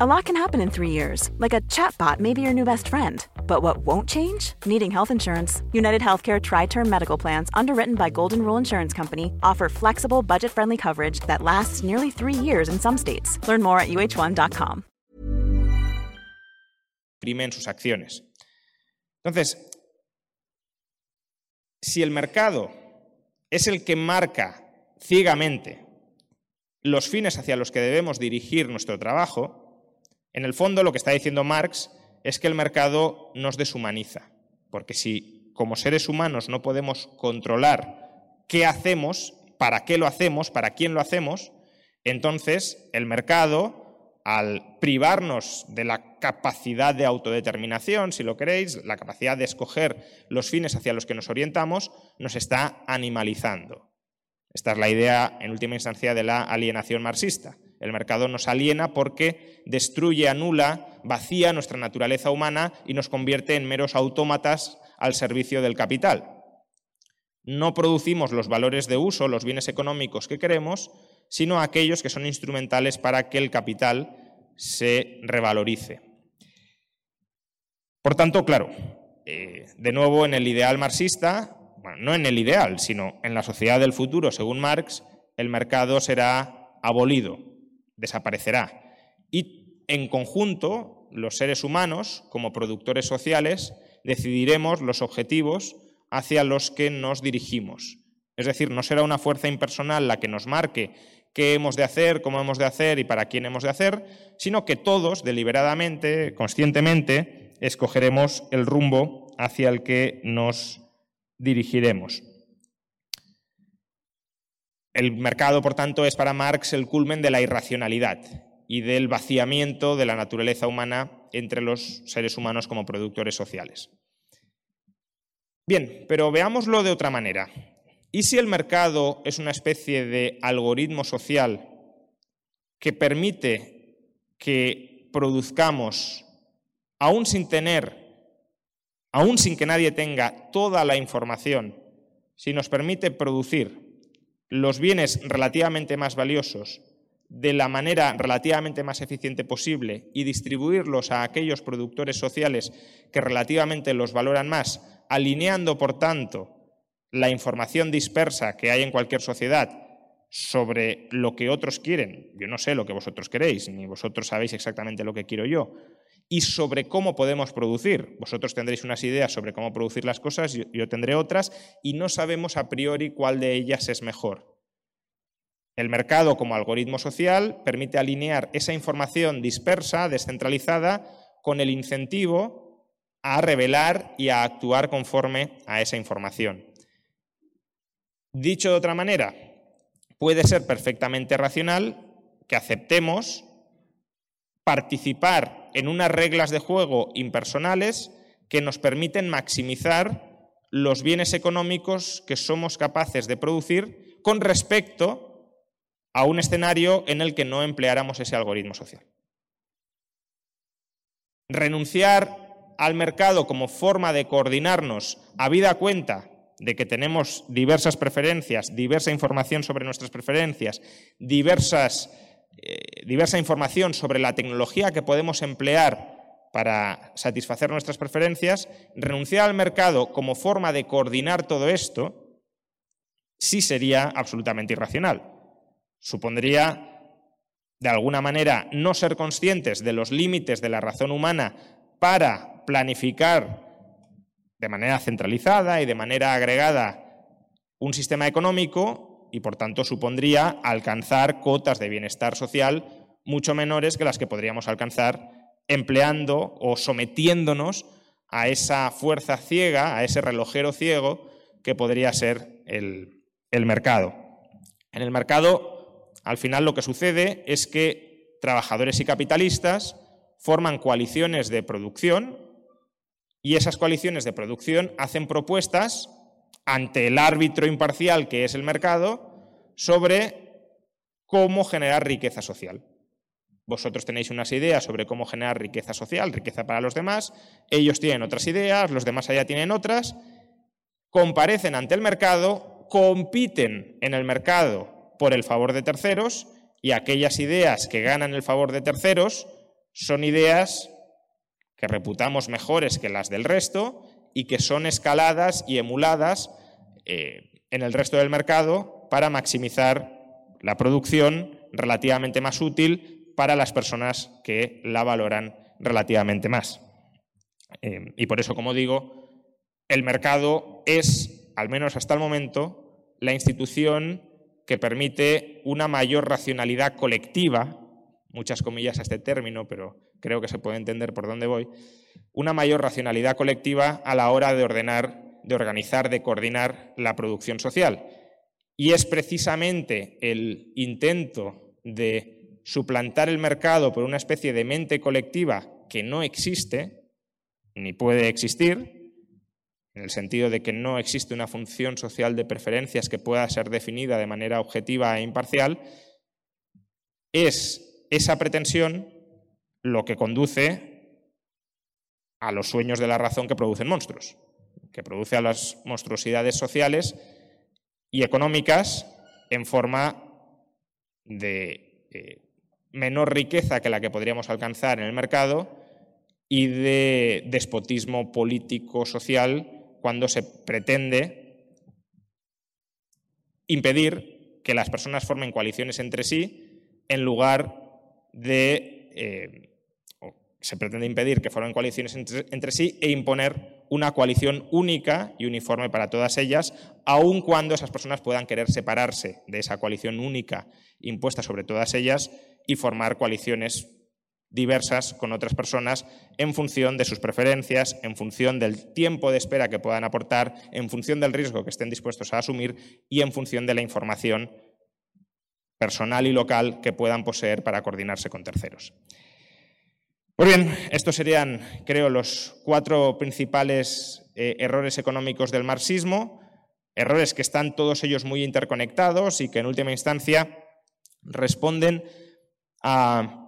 A 0.00 0.06
lot 0.06 0.24
can 0.24 0.34
happen 0.34 0.60
in 0.60 0.70
three 0.70 0.90
years, 0.90 1.30
like 1.38 1.52
a 1.52 1.60
chatbot 1.70 2.18
may 2.18 2.34
be 2.34 2.42
your 2.42 2.52
new 2.52 2.64
best 2.64 2.88
friend. 2.88 3.24
But 3.46 3.62
what 3.62 3.86
won't 3.86 4.08
change? 4.08 4.54
Needing 4.66 4.90
health 4.90 5.12
insurance. 5.12 5.62
United 5.72 6.02
Healthcare 6.02 6.42
Tri 6.42 6.66
Term 6.66 6.90
Medical 6.90 7.16
Plans, 7.16 7.48
underwritten 7.54 7.94
by 7.94 8.10
Golden 8.10 8.42
Rule 8.42 8.56
Insurance 8.56 8.92
Company, 8.92 9.32
offer 9.44 9.68
flexible, 9.68 10.20
budget 10.20 10.50
friendly 10.50 10.76
coverage 10.76 11.20
that 11.28 11.42
lasts 11.42 11.84
nearly 11.84 12.10
three 12.10 12.34
years 12.34 12.68
in 12.68 12.80
some 12.80 12.98
states. 12.98 13.38
Learn 13.46 13.62
more 13.62 13.78
at 13.78 13.86
uh1.com. 13.86 14.82
en 17.24 17.52
sus 17.52 17.68
acciones. 17.68 18.24
Entonces, 19.24 19.56
si 21.80 22.02
el 22.02 22.10
mercado 22.10 22.72
es 23.48 23.68
el 23.68 23.84
que 23.84 23.94
marca 23.94 24.60
ciegamente 24.98 25.86
los 26.82 27.08
fines 27.08 27.38
hacia 27.38 27.54
los 27.54 27.70
que 27.70 27.80
debemos 27.80 28.18
dirigir 28.18 28.68
nuestro 28.68 28.98
trabajo, 28.98 29.63
en 30.34 30.44
el 30.44 30.52
fondo, 30.52 30.82
lo 30.82 30.92
que 30.92 30.98
está 30.98 31.12
diciendo 31.12 31.44
Marx 31.44 31.90
es 32.24 32.40
que 32.40 32.48
el 32.48 32.54
mercado 32.54 33.30
nos 33.34 33.56
deshumaniza, 33.56 34.30
porque 34.70 34.92
si 34.92 35.52
como 35.54 35.76
seres 35.76 36.08
humanos 36.08 36.48
no 36.48 36.60
podemos 36.60 37.06
controlar 37.16 38.42
qué 38.48 38.66
hacemos, 38.66 39.34
para 39.58 39.84
qué 39.84 39.96
lo 39.96 40.06
hacemos, 40.06 40.50
para 40.50 40.74
quién 40.74 40.92
lo 40.92 41.00
hacemos, 41.00 41.52
entonces 42.02 42.90
el 42.92 43.06
mercado, 43.06 44.18
al 44.24 44.78
privarnos 44.80 45.66
de 45.68 45.84
la 45.84 46.18
capacidad 46.18 46.94
de 46.94 47.06
autodeterminación, 47.06 48.10
si 48.10 48.24
lo 48.24 48.36
queréis, 48.36 48.84
la 48.84 48.96
capacidad 48.96 49.38
de 49.38 49.44
escoger 49.44 50.04
los 50.28 50.50
fines 50.50 50.74
hacia 50.74 50.94
los 50.94 51.06
que 51.06 51.14
nos 51.14 51.30
orientamos, 51.30 51.92
nos 52.18 52.34
está 52.34 52.82
animalizando. 52.88 53.92
Esta 54.52 54.72
es 54.72 54.78
la 54.78 54.88
idea, 54.88 55.38
en 55.40 55.52
última 55.52 55.74
instancia, 55.74 56.14
de 56.14 56.24
la 56.24 56.42
alienación 56.42 57.02
marxista. 57.02 57.56
El 57.84 57.92
mercado 57.92 58.28
nos 58.28 58.48
aliena 58.48 58.94
porque 58.94 59.62
destruye, 59.66 60.30
anula, 60.30 60.98
vacía 61.04 61.52
nuestra 61.52 61.76
naturaleza 61.76 62.30
humana 62.30 62.72
y 62.86 62.94
nos 62.94 63.10
convierte 63.10 63.56
en 63.56 63.68
meros 63.68 63.94
autómatas 63.94 64.78
al 64.96 65.12
servicio 65.12 65.60
del 65.60 65.74
capital. 65.74 66.24
No 67.42 67.74
producimos 67.74 68.32
los 68.32 68.48
valores 68.48 68.86
de 68.86 68.96
uso, 68.96 69.28
los 69.28 69.44
bienes 69.44 69.68
económicos 69.68 70.28
que 70.28 70.38
queremos, 70.38 70.92
sino 71.28 71.60
aquellos 71.60 72.02
que 72.02 72.08
son 72.08 72.24
instrumentales 72.24 72.96
para 72.96 73.28
que 73.28 73.36
el 73.36 73.50
capital 73.50 74.16
se 74.56 75.20
revalorice. 75.20 76.00
Por 78.00 78.14
tanto, 78.14 78.46
claro, 78.46 78.70
eh, 79.26 79.66
de 79.76 79.92
nuevo 79.92 80.24
en 80.24 80.32
el 80.32 80.48
ideal 80.48 80.78
marxista, 80.78 81.54
bueno, 81.82 81.98
no 81.98 82.14
en 82.14 82.24
el 82.24 82.38
ideal, 82.38 82.80
sino 82.80 83.20
en 83.22 83.34
la 83.34 83.42
sociedad 83.42 83.78
del 83.78 83.92
futuro, 83.92 84.32
según 84.32 84.58
Marx, 84.58 85.04
el 85.36 85.50
mercado 85.50 86.00
será 86.00 86.78
abolido, 86.82 87.53
desaparecerá. 87.96 88.82
Y 89.30 89.82
en 89.88 90.08
conjunto, 90.08 91.08
los 91.10 91.36
seres 91.36 91.64
humanos, 91.64 92.24
como 92.30 92.52
productores 92.52 93.06
sociales, 93.06 93.74
decidiremos 94.02 94.80
los 94.80 95.02
objetivos 95.02 95.76
hacia 96.10 96.44
los 96.44 96.70
que 96.70 96.90
nos 96.90 97.22
dirigimos. 97.22 97.98
Es 98.36 98.46
decir, 98.46 98.70
no 98.70 98.82
será 98.82 99.02
una 99.02 99.18
fuerza 99.18 99.48
impersonal 99.48 100.08
la 100.08 100.18
que 100.18 100.28
nos 100.28 100.46
marque 100.46 100.92
qué 101.34 101.54
hemos 101.54 101.76
de 101.76 101.84
hacer, 101.84 102.22
cómo 102.22 102.40
hemos 102.40 102.58
de 102.58 102.64
hacer 102.64 102.98
y 102.98 103.04
para 103.04 103.26
quién 103.26 103.44
hemos 103.44 103.64
de 103.64 103.70
hacer, 103.70 104.06
sino 104.38 104.64
que 104.64 104.76
todos, 104.76 105.24
deliberadamente, 105.24 106.34
conscientemente, 106.34 107.52
escogeremos 107.60 108.44
el 108.50 108.66
rumbo 108.66 109.34
hacia 109.36 109.68
el 109.68 109.82
que 109.82 110.20
nos 110.24 110.80
dirigiremos. 111.38 112.22
El 114.94 115.10
mercado, 115.10 115.60
por 115.60 115.74
tanto, 115.74 116.06
es 116.06 116.14
para 116.14 116.32
Marx 116.32 116.72
el 116.72 116.86
culmen 116.86 117.20
de 117.20 117.32
la 117.32 117.40
irracionalidad 117.40 118.20
y 118.68 118.80
del 118.80 119.08
vaciamiento 119.08 119.96
de 119.96 120.06
la 120.06 120.14
naturaleza 120.14 120.68
humana 120.68 121.10
entre 121.32 121.60
los 121.60 122.02
seres 122.06 122.38
humanos 122.38 122.68
como 122.68 122.86
productores 122.86 123.34
sociales. 123.34 123.90
Bien, 125.66 126.06
pero 126.08 126.30
veámoslo 126.30 126.84
de 126.84 126.92
otra 126.92 127.10
manera. 127.10 127.50
¿Y 128.12 128.22
si 128.22 128.38
el 128.38 128.46
mercado 128.46 129.20
es 129.24 129.40
una 129.40 129.50
especie 129.50 130.06
de 130.06 130.38
algoritmo 130.42 131.02
social 131.02 131.68
que 132.78 132.92
permite 132.92 133.98
que 134.38 135.08
produzcamos, 135.12 136.24
aún 137.00 137.26
sin 137.26 137.48
tener, 137.48 137.96
aún 139.10 139.38
sin 139.38 139.56
que 139.56 139.66
nadie 139.66 139.90
tenga 139.90 140.52
toda 140.52 140.84
la 140.84 140.96
información, 140.96 141.74
si 142.36 142.52
nos 142.52 142.68
permite 142.68 143.10
producir 143.10 143.83
los 144.54 144.78
bienes 144.78 145.20
relativamente 145.24 145.96
más 145.96 146.14
valiosos 146.14 146.80
de 147.28 147.52
la 147.52 147.66
manera 147.66 148.14
relativamente 148.16 148.84
más 148.84 149.00
eficiente 149.00 149.42
posible 149.42 150.10
y 150.14 150.22
distribuirlos 150.22 151.10
a 151.10 151.24
aquellos 151.24 151.60
productores 151.60 152.18
sociales 152.18 152.72
que 153.12 153.20
relativamente 153.20 153.94
los 153.94 154.12
valoran 154.12 154.48
más, 154.48 154.80
alineando, 155.08 155.76
por 155.76 155.98
tanto, 155.98 156.54
la 157.10 157.30
información 157.30 157.90
dispersa 157.90 158.56
que 158.56 158.70
hay 158.70 158.84
en 158.84 158.92
cualquier 158.92 159.22
sociedad 159.22 159.70
sobre 160.28 161.08
lo 161.10 161.34
que 161.34 161.50
otros 161.50 161.80
quieren, 161.80 162.30
yo 162.36 162.46
no 162.46 162.58
sé 162.58 162.76
lo 162.76 162.86
que 162.86 162.92
vosotros 162.92 163.28
queréis, 163.28 163.68
ni 163.68 163.86
vosotros 163.86 164.28
sabéis 164.28 164.52
exactamente 164.52 165.02
lo 165.02 165.14
que 165.14 165.24
quiero 165.24 165.46
yo, 165.46 165.74
y 166.28 166.40
sobre 166.40 166.84
cómo 166.88 167.14
podemos 167.14 167.52
producir. 167.52 168.16
Vosotros 168.18 168.54
tendréis 168.54 168.84
unas 168.84 169.04
ideas 169.04 169.32
sobre 169.32 169.52
cómo 169.52 169.72
producir 169.72 170.04
las 170.04 170.20
cosas, 170.20 170.52
yo, 170.52 170.88
tendré 170.88 171.14
otras, 171.14 171.52
y 171.82 171.94
no 171.94 172.08
sabemos 172.08 172.56
a 172.56 172.68
priori 172.68 173.10
cuál 173.10 173.40
de 173.40 173.52
ellas 173.52 173.88
es 173.88 174.02
mejor. 174.02 174.54
El 175.76 175.88
mercado 175.88 176.36
como 176.36 176.54
algoritmo 176.54 176.98
social 176.98 177.62
permite 177.64 177.98
alinear 177.98 178.48
esa 178.52 178.72
información 178.72 179.42
dispersa, 179.42 180.08
descentralizada, 180.08 181.04
con 181.42 181.60
el 181.60 181.68
incentivo 181.68 182.88
a 183.22 183.40
revelar 183.40 184.14
y 184.16 184.28
a 184.28 184.44
actuar 184.44 184.88
conforme 184.88 185.58
a 185.66 185.80
esa 185.80 185.96
información. 185.96 186.64
Dicho 188.32 188.70
de 188.70 188.76
otra 188.76 188.94
manera, 188.94 189.34
puede 190.18 190.44
ser 190.44 190.66
perfectamente 190.66 191.36
racional 191.36 191.96
que 192.46 192.56
aceptemos 192.56 193.44
participar 194.64 195.63
en 195.74 195.88
unas 195.88 196.10
reglas 196.10 196.50
de 196.50 196.58
juego 196.58 197.10
impersonales 197.14 198.10
que 198.48 198.60
nos 198.60 198.78
permiten 198.78 199.28
maximizar 199.28 200.34
los 200.70 201.02
bienes 201.02 201.34
económicos 201.34 202.22
que 202.26 202.36
somos 202.36 202.78
capaces 202.78 203.26
de 203.26 203.36
producir 203.36 204.20
con 204.22 204.40
respecto 204.40 205.34
a 206.12 206.24
un 206.24 206.38
escenario 206.38 207.04
en 207.06 207.20
el 207.20 207.34
que 207.34 207.44
no 207.44 207.62
empleáramos 207.62 208.20
ese 208.20 208.36
algoritmo 208.36 208.74
social. 208.74 209.02
Renunciar 211.48 212.74
al 212.78 212.94
mercado 212.94 213.46
como 213.46 213.68
forma 213.68 214.12
de 214.12 214.26
coordinarnos 214.26 215.18
a 215.38 215.48
vida 215.48 215.74
cuenta 215.74 216.30
de 216.58 216.76
que 216.76 216.86
tenemos 216.86 217.44
diversas 217.48 217.96
preferencias, 217.96 218.74
diversa 218.74 219.10
información 219.10 219.62
sobre 219.62 219.84
nuestras 219.84 220.10
preferencias, 220.10 220.80
diversas 221.18 222.10
eh, 222.62 223.04
diversa 223.06 223.38
información 223.38 223.94
sobre 223.94 224.18
la 224.18 224.34
tecnología 224.34 224.92
que 224.92 225.02
podemos 225.02 225.42
emplear 225.42 226.14
para 226.52 227.12
satisfacer 227.16 227.70
nuestras 227.70 227.98
preferencias, 227.98 228.68
renunciar 228.94 229.48
al 229.48 229.54
mercado 229.54 230.12
como 230.12 230.34
forma 230.34 230.72
de 230.72 230.86
coordinar 230.86 231.46
todo 231.46 231.68
esto, 231.68 232.40
sí 233.38 233.60
sería 233.60 234.04
absolutamente 234.14 234.72
irracional. 234.72 235.32
Supondría, 235.98 237.00
de 237.80 237.88
alguna 237.88 238.20
manera, 238.20 238.68
no 238.72 238.94
ser 238.94 239.16
conscientes 239.16 239.82
de 239.82 239.92
los 239.92 240.12
límites 240.12 240.60
de 240.60 240.68
la 240.68 240.80
razón 240.80 241.10
humana 241.10 241.56
para 241.98 242.64
planificar 242.66 243.64
de 244.58 244.68
manera 244.68 244.98
centralizada 244.98 245.82
y 245.82 245.86
de 245.86 245.94
manera 245.94 246.34
agregada 246.34 247.04
un 247.78 247.92
sistema 247.92 248.26
económico 248.26 249.13
y 249.34 249.40
por 249.40 249.56
tanto 249.56 249.82
supondría 249.82 250.60
alcanzar 250.62 251.40
cotas 251.40 251.80
de 251.80 251.88
bienestar 251.88 252.36
social 252.36 252.84
mucho 253.24 253.52
menores 253.52 253.98
que 253.98 254.04
las 254.04 254.16
que 254.16 254.28
podríamos 254.28 254.68
alcanzar 254.68 255.28
empleando 255.66 256.54
o 256.60 256.76
sometiéndonos 256.76 257.84
a 258.28 258.46
esa 258.46 258.92
fuerza 258.92 259.36
ciega, 259.36 259.96
a 259.96 260.04
ese 260.04 260.20
relojero 260.20 260.70
ciego 260.72 261.32
que 261.64 261.74
podría 261.74 262.12
ser 262.12 262.62
el, 262.66 263.24
el 263.50 263.66
mercado. 263.66 264.14
En 264.92 265.02
el 265.02 265.10
mercado, 265.10 266.12
al 266.22 266.38
final 266.38 266.64
lo 266.64 266.74
que 266.74 266.82
sucede 266.82 267.42
es 267.48 267.66
que 267.66 268.38
trabajadores 268.40 269.00
y 269.00 269.04
capitalistas 269.04 269.96
forman 270.38 270.78
coaliciones 270.78 271.48
de 271.48 271.64
producción 271.64 272.38
y 273.42 273.56
esas 273.56 273.78
coaliciones 273.78 274.22
de 274.22 274.32
producción 274.32 274.92
hacen 274.96 275.26
propuestas 275.26 276.08
ante 276.66 277.06
el 277.06 277.18
árbitro 277.18 277.66
imparcial 277.66 278.28
que 278.28 278.44
es 278.44 278.54
el 278.54 278.62
mercado 278.62 279.72
sobre 279.76 280.44
cómo 281.26 281.64
generar 281.64 282.06
riqueza 282.06 282.42
social. 282.42 282.84
Vosotros 283.66 284.04
tenéis 284.04 284.30
unas 284.30 284.52
ideas 284.52 284.84
sobre 284.84 285.06
cómo 285.06 285.24
generar 285.24 285.58
riqueza 285.58 285.94
social, 285.94 286.32
riqueza 286.32 286.66
para 286.66 286.80
los 286.80 286.94
demás, 286.94 287.32
ellos 287.70 287.98
tienen 287.98 288.22
otras 288.22 288.46
ideas, 288.46 288.90
los 288.90 289.04
demás 289.04 289.30
allá 289.30 289.46
tienen 289.46 289.70
otras, 289.70 290.14
comparecen 291.08 291.74
ante 291.74 291.94
el 291.94 292.02
mercado, 292.02 292.86
compiten 292.90 293.98
en 294.02 294.12
el 294.14 294.24
mercado 294.24 295.14
por 295.18 295.32
el 295.32 295.44
favor 295.44 295.72
de 295.72 295.82
terceros 295.82 296.46
y 296.82 296.92
aquellas 296.92 297.38
ideas 297.40 297.88
que 297.88 298.02
ganan 298.02 298.34
el 298.34 298.42
favor 298.42 298.70
de 298.72 298.82
terceros 298.82 299.46
son 299.92 300.24
ideas 300.24 300.90
que 301.76 301.86
reputamos 301.86 302.48
mejores 302.48 302.98
que 302.98 303.08
las 303.08 303.30
del 303.30 303.44
resto 303.44 304.03
y 304.34 304.44
que 304.44 304.58
son 304.58 304.86
escaladas 304.86 305.64
y 305.66 305.78
emuladas 305.78 306.50
eh, 307.06 307.52
en 307.70 307.82
el 307.82 307.92
resto 307.92 308.16
del 308.16 308.28
mercado 308.28 309.08
para 309.10 309.30
maximizar 309.30 310.10
la 310.60 310.76
producción 310.76 311.58
relativamente 311.72 312.40
más 312.40 312.60
útil 312.60 313.32
para 313.36 313.56
las 313.56 313.72
personas 313.72 314.30
que 314.42 314.80
la 314.84 315.04
valoran 315.04 315.56
relativamente 315.78 316.48
más. 316.48 316.80
Eh, 317.82 318.12
y 318.16 318.26
por 318.26 318.40
eso, 318.40 318.54
como 318.54 318.74
digo, 318.74 319.30
el 319.88 320.02
mercado 320.02 320.82
es, 320.86 321.52
al 321.56 321.68
menos 321.68 321.96
hasta 321.96 322.14
el 322.14 322.20
momento, 322.20 323.14
la 323.20 323.32
institución 323.32 324.22
que 324.66 324.78
permite 324.78 325.60
una 325.64 325.88
mayor 325.88 326.28
racionalidad 326.28 326.96
colectiva, 326.96 327.80
muchas 328.30 328.62
comillas 328.62 328.98
a 328.98 329.02
este 329.02 329.18
término, 329.18 329.68
pero 329.68 329.96
creo 330.20 330.40
que 330.40 330.48
se 330.48 330.58
puede 330.58 330.78
entender 330.78 331.12
por 331.12 331.26
dónde 331.26 331.46
voy, 331.46 331.68
una 332.34 332.52
mayor 332.52 332.82
racionalidad 332.82 333.36
colectiva 333.36 334.02
a 334.04 334.14
la 334.14 334.30
hora 334.30 334.54
de 334.54 334.64
ordenar, 334.64 335.40
de 335.44 335.54
organizar, 335.54 336.10
de 336.10 336.22
coordinar 336.22 336.92
la 336.96 337.16
producción 337.16 337.60
social. 337.60 338.04
Y 338.76 338.92
es 338.92 339.06
precisamente 339.06 340.18
el 340.20 340.72
intento 340.74 341.76
de 341.84 342.60
suplantar 342.64 343.28
el 343.28 343.38
mercado 343.38 343.92
por 343.92 344.04
una 344.04 344.16
especie 344.16 344.52
de 344.52 344.64
mente 344.64 345.00
colectiva 345.00 345.86
que 345.88 346.02
no 346.02 346.22
existe, 346.22 347.10
ni 347.76 347.92
puede 347.92 348.28
existir, 348.28 349.04
en 349.94 350.02
el 350.02 350.10
sentido 350.10 350.50
de 350.50 350.60
que 350.60 350.72
no 350.72 350.98
existe 350.98 351.34
una 351.34 351.46
función 351.46 351.96
social 351.96 352.34
de 352.34 352.44
preferencias 352.44 353.08
que 353.08 353.20
pueda 353.20 353.48
ser 353.48 353.70
definida 353.70 354.18
de 354.18 354.26
manera 354.26 354.60
objetiva 354.60 355.16
e 355.18 355.22
imparcial, 355.22 355.78
es 357.32 358.06
esa 358.10 358.38
pretensión 358.38 359.08
lo 359.82 360.04
que 360.04 360.16
conduce 360.16 360.93
a 362.44 362.52
los 362.52 362.68
sueños 362.68 362.98
de 362.98 363.06
la 363.06 363.16
razón 363.16 363.48
que 363.48 363.56
producen 363.56 363.88
monstruos, 363.88 364.36
que 364.92 365.02
produce 365.02 365.36
a 365.36 365.40
las 365.40 365.78
monstruosidades 365.86 366.56
sociales 366.56 367.14
y 368.10 368.22
económicas 368.22 369.06
en 369.48 369.64
forma 369.64 370.22
de 371.24 372.06
eh, 372.10 372.42
menor 372.92 373.32
riqueza 373.32 373.80
que 373.80 373.88
la 373.88 374.00
que 374.00 374.10
podríamos 374.10 374.50
alcanzar 374.50 374.98
en 374.98 375.06
el 375.06 375.14
mercado 375.14 375.74
y 376.46 376.66
de 376.66 377.44
despotismo 377.46 378.30
político-social 378.30 379.96
cuando 380.02 380.28
se 380.28 380.42
pretende 380.42 381.64
impedir 383.66 384.60
que 384.62 384.74
las 384.74 384.90
personas 384.90 385.26
formen 385.26 385.50
coaliciones 385.50 385.98
entre 385.98 386.24
sí 386.24 387.00
en 387.08 387.22
lugar 387.22 387.74
de... 388.34 389.10
Eh, 389.14 389.70
se 390.64 390.78
pretende 390.78 391.04
impedir 391.04 391.42
que 391.42 391.50
formen 391.50 391.74
coaliciones 391.74 392.16
entre, 392.16 392.72
sí 392.72 392.98
e 393.02 393.10
imponer 393.10 393.84
una 393.90 394.12
coalición 394.12 394.66
única 394.70 395.34
y 395.38 395.44
uniforme 395.44 395.90
para 395.90 396.08
todas 396.08 396.38
ellas, 396.38 396.72
aun 397.04 397.42
cuando 397.42 397.74
esas 397.74 397.90
personas 397.90 398.22
puedan 398.22 398.46
querer 398.46 398.70
separarse 398.70 399.42
de 399.46 399.58
esa 399.58 399.76
coalición 399.76 400.20
única 400.20 400.66
impuesta 401.00 401.42
sobre 401.42 401.64
todas 401.64 401.92
ellas 401.92 402.30
y 402.66 402.76
formar 402.76 403.18
coaliciones 403.18 403.90
diversas 404.48 405.12
con 405.12 405.32
otras 405.32 405.54
personas 405.54 406.06
en 406.38 406.54
función 406.54 406.96
de 406.96 407.04
sus 407.04 407.18
preferencias, 407.18 407.98
en 408.02 408.16
función 408.16 408.58
del 408.58 408.94
tiempo 408.94 409.30
de 409.30 409.36
espera 409.36 409.68
que 409.68 409.80
puedan 409.80 410.04
aportar, 410.04 410.54
en 410.72 410.88
función 410.88 411.20
del 411.20 411.34
riesgo 411.34 411.62
que 411.62 411.70
estén 411.70 411.90
dispuestos 411.90 412.32
a 412.32 412.38
asumir 412.38 413.04
y 413.10 413.20
en 413.20 413.32
función 413.32 413.66
de 413.66 413.74
la 413.74 413.82
información 413.82 414.50
personal 415.76 416.26
y 416.26 416.32
local 416.32 416.80
que 416.80 416.94
puedan 416.94 417.22
poseer 417.22 417.62
para 417.62 417.82
coordinarse 417.82 418.30
con 418.30 418.44
terceros. 418.44 418.94
Muy 420.36 420.48
bien, 420.48 420.76
estos 420.90 421.14
serían, 421.16 421.60
creo, 421.86 422.10
los 422.10 422.60
cuatro 422.64 423.18
principales 423.18 424.30
eh, 424.34 424.56
errores 424.58 424.98
económicos 424.98 425.50
del 425.50 425.64
marxismo, 425.64 426.40
errores 426.94 427.34
que 427.34 427.42
están 427.42 427.76
todos 427.76 428.02
ellos 428.04 428.24
muy 428.24 428.42
interconectados 428.42 429.40
y 429.40 429.50
que 429.50 429.60
en 429.60 429.66
última 429.66 429.92
instancia 429.92 430.58
responden 431.22 432.04
a 432.82 433.44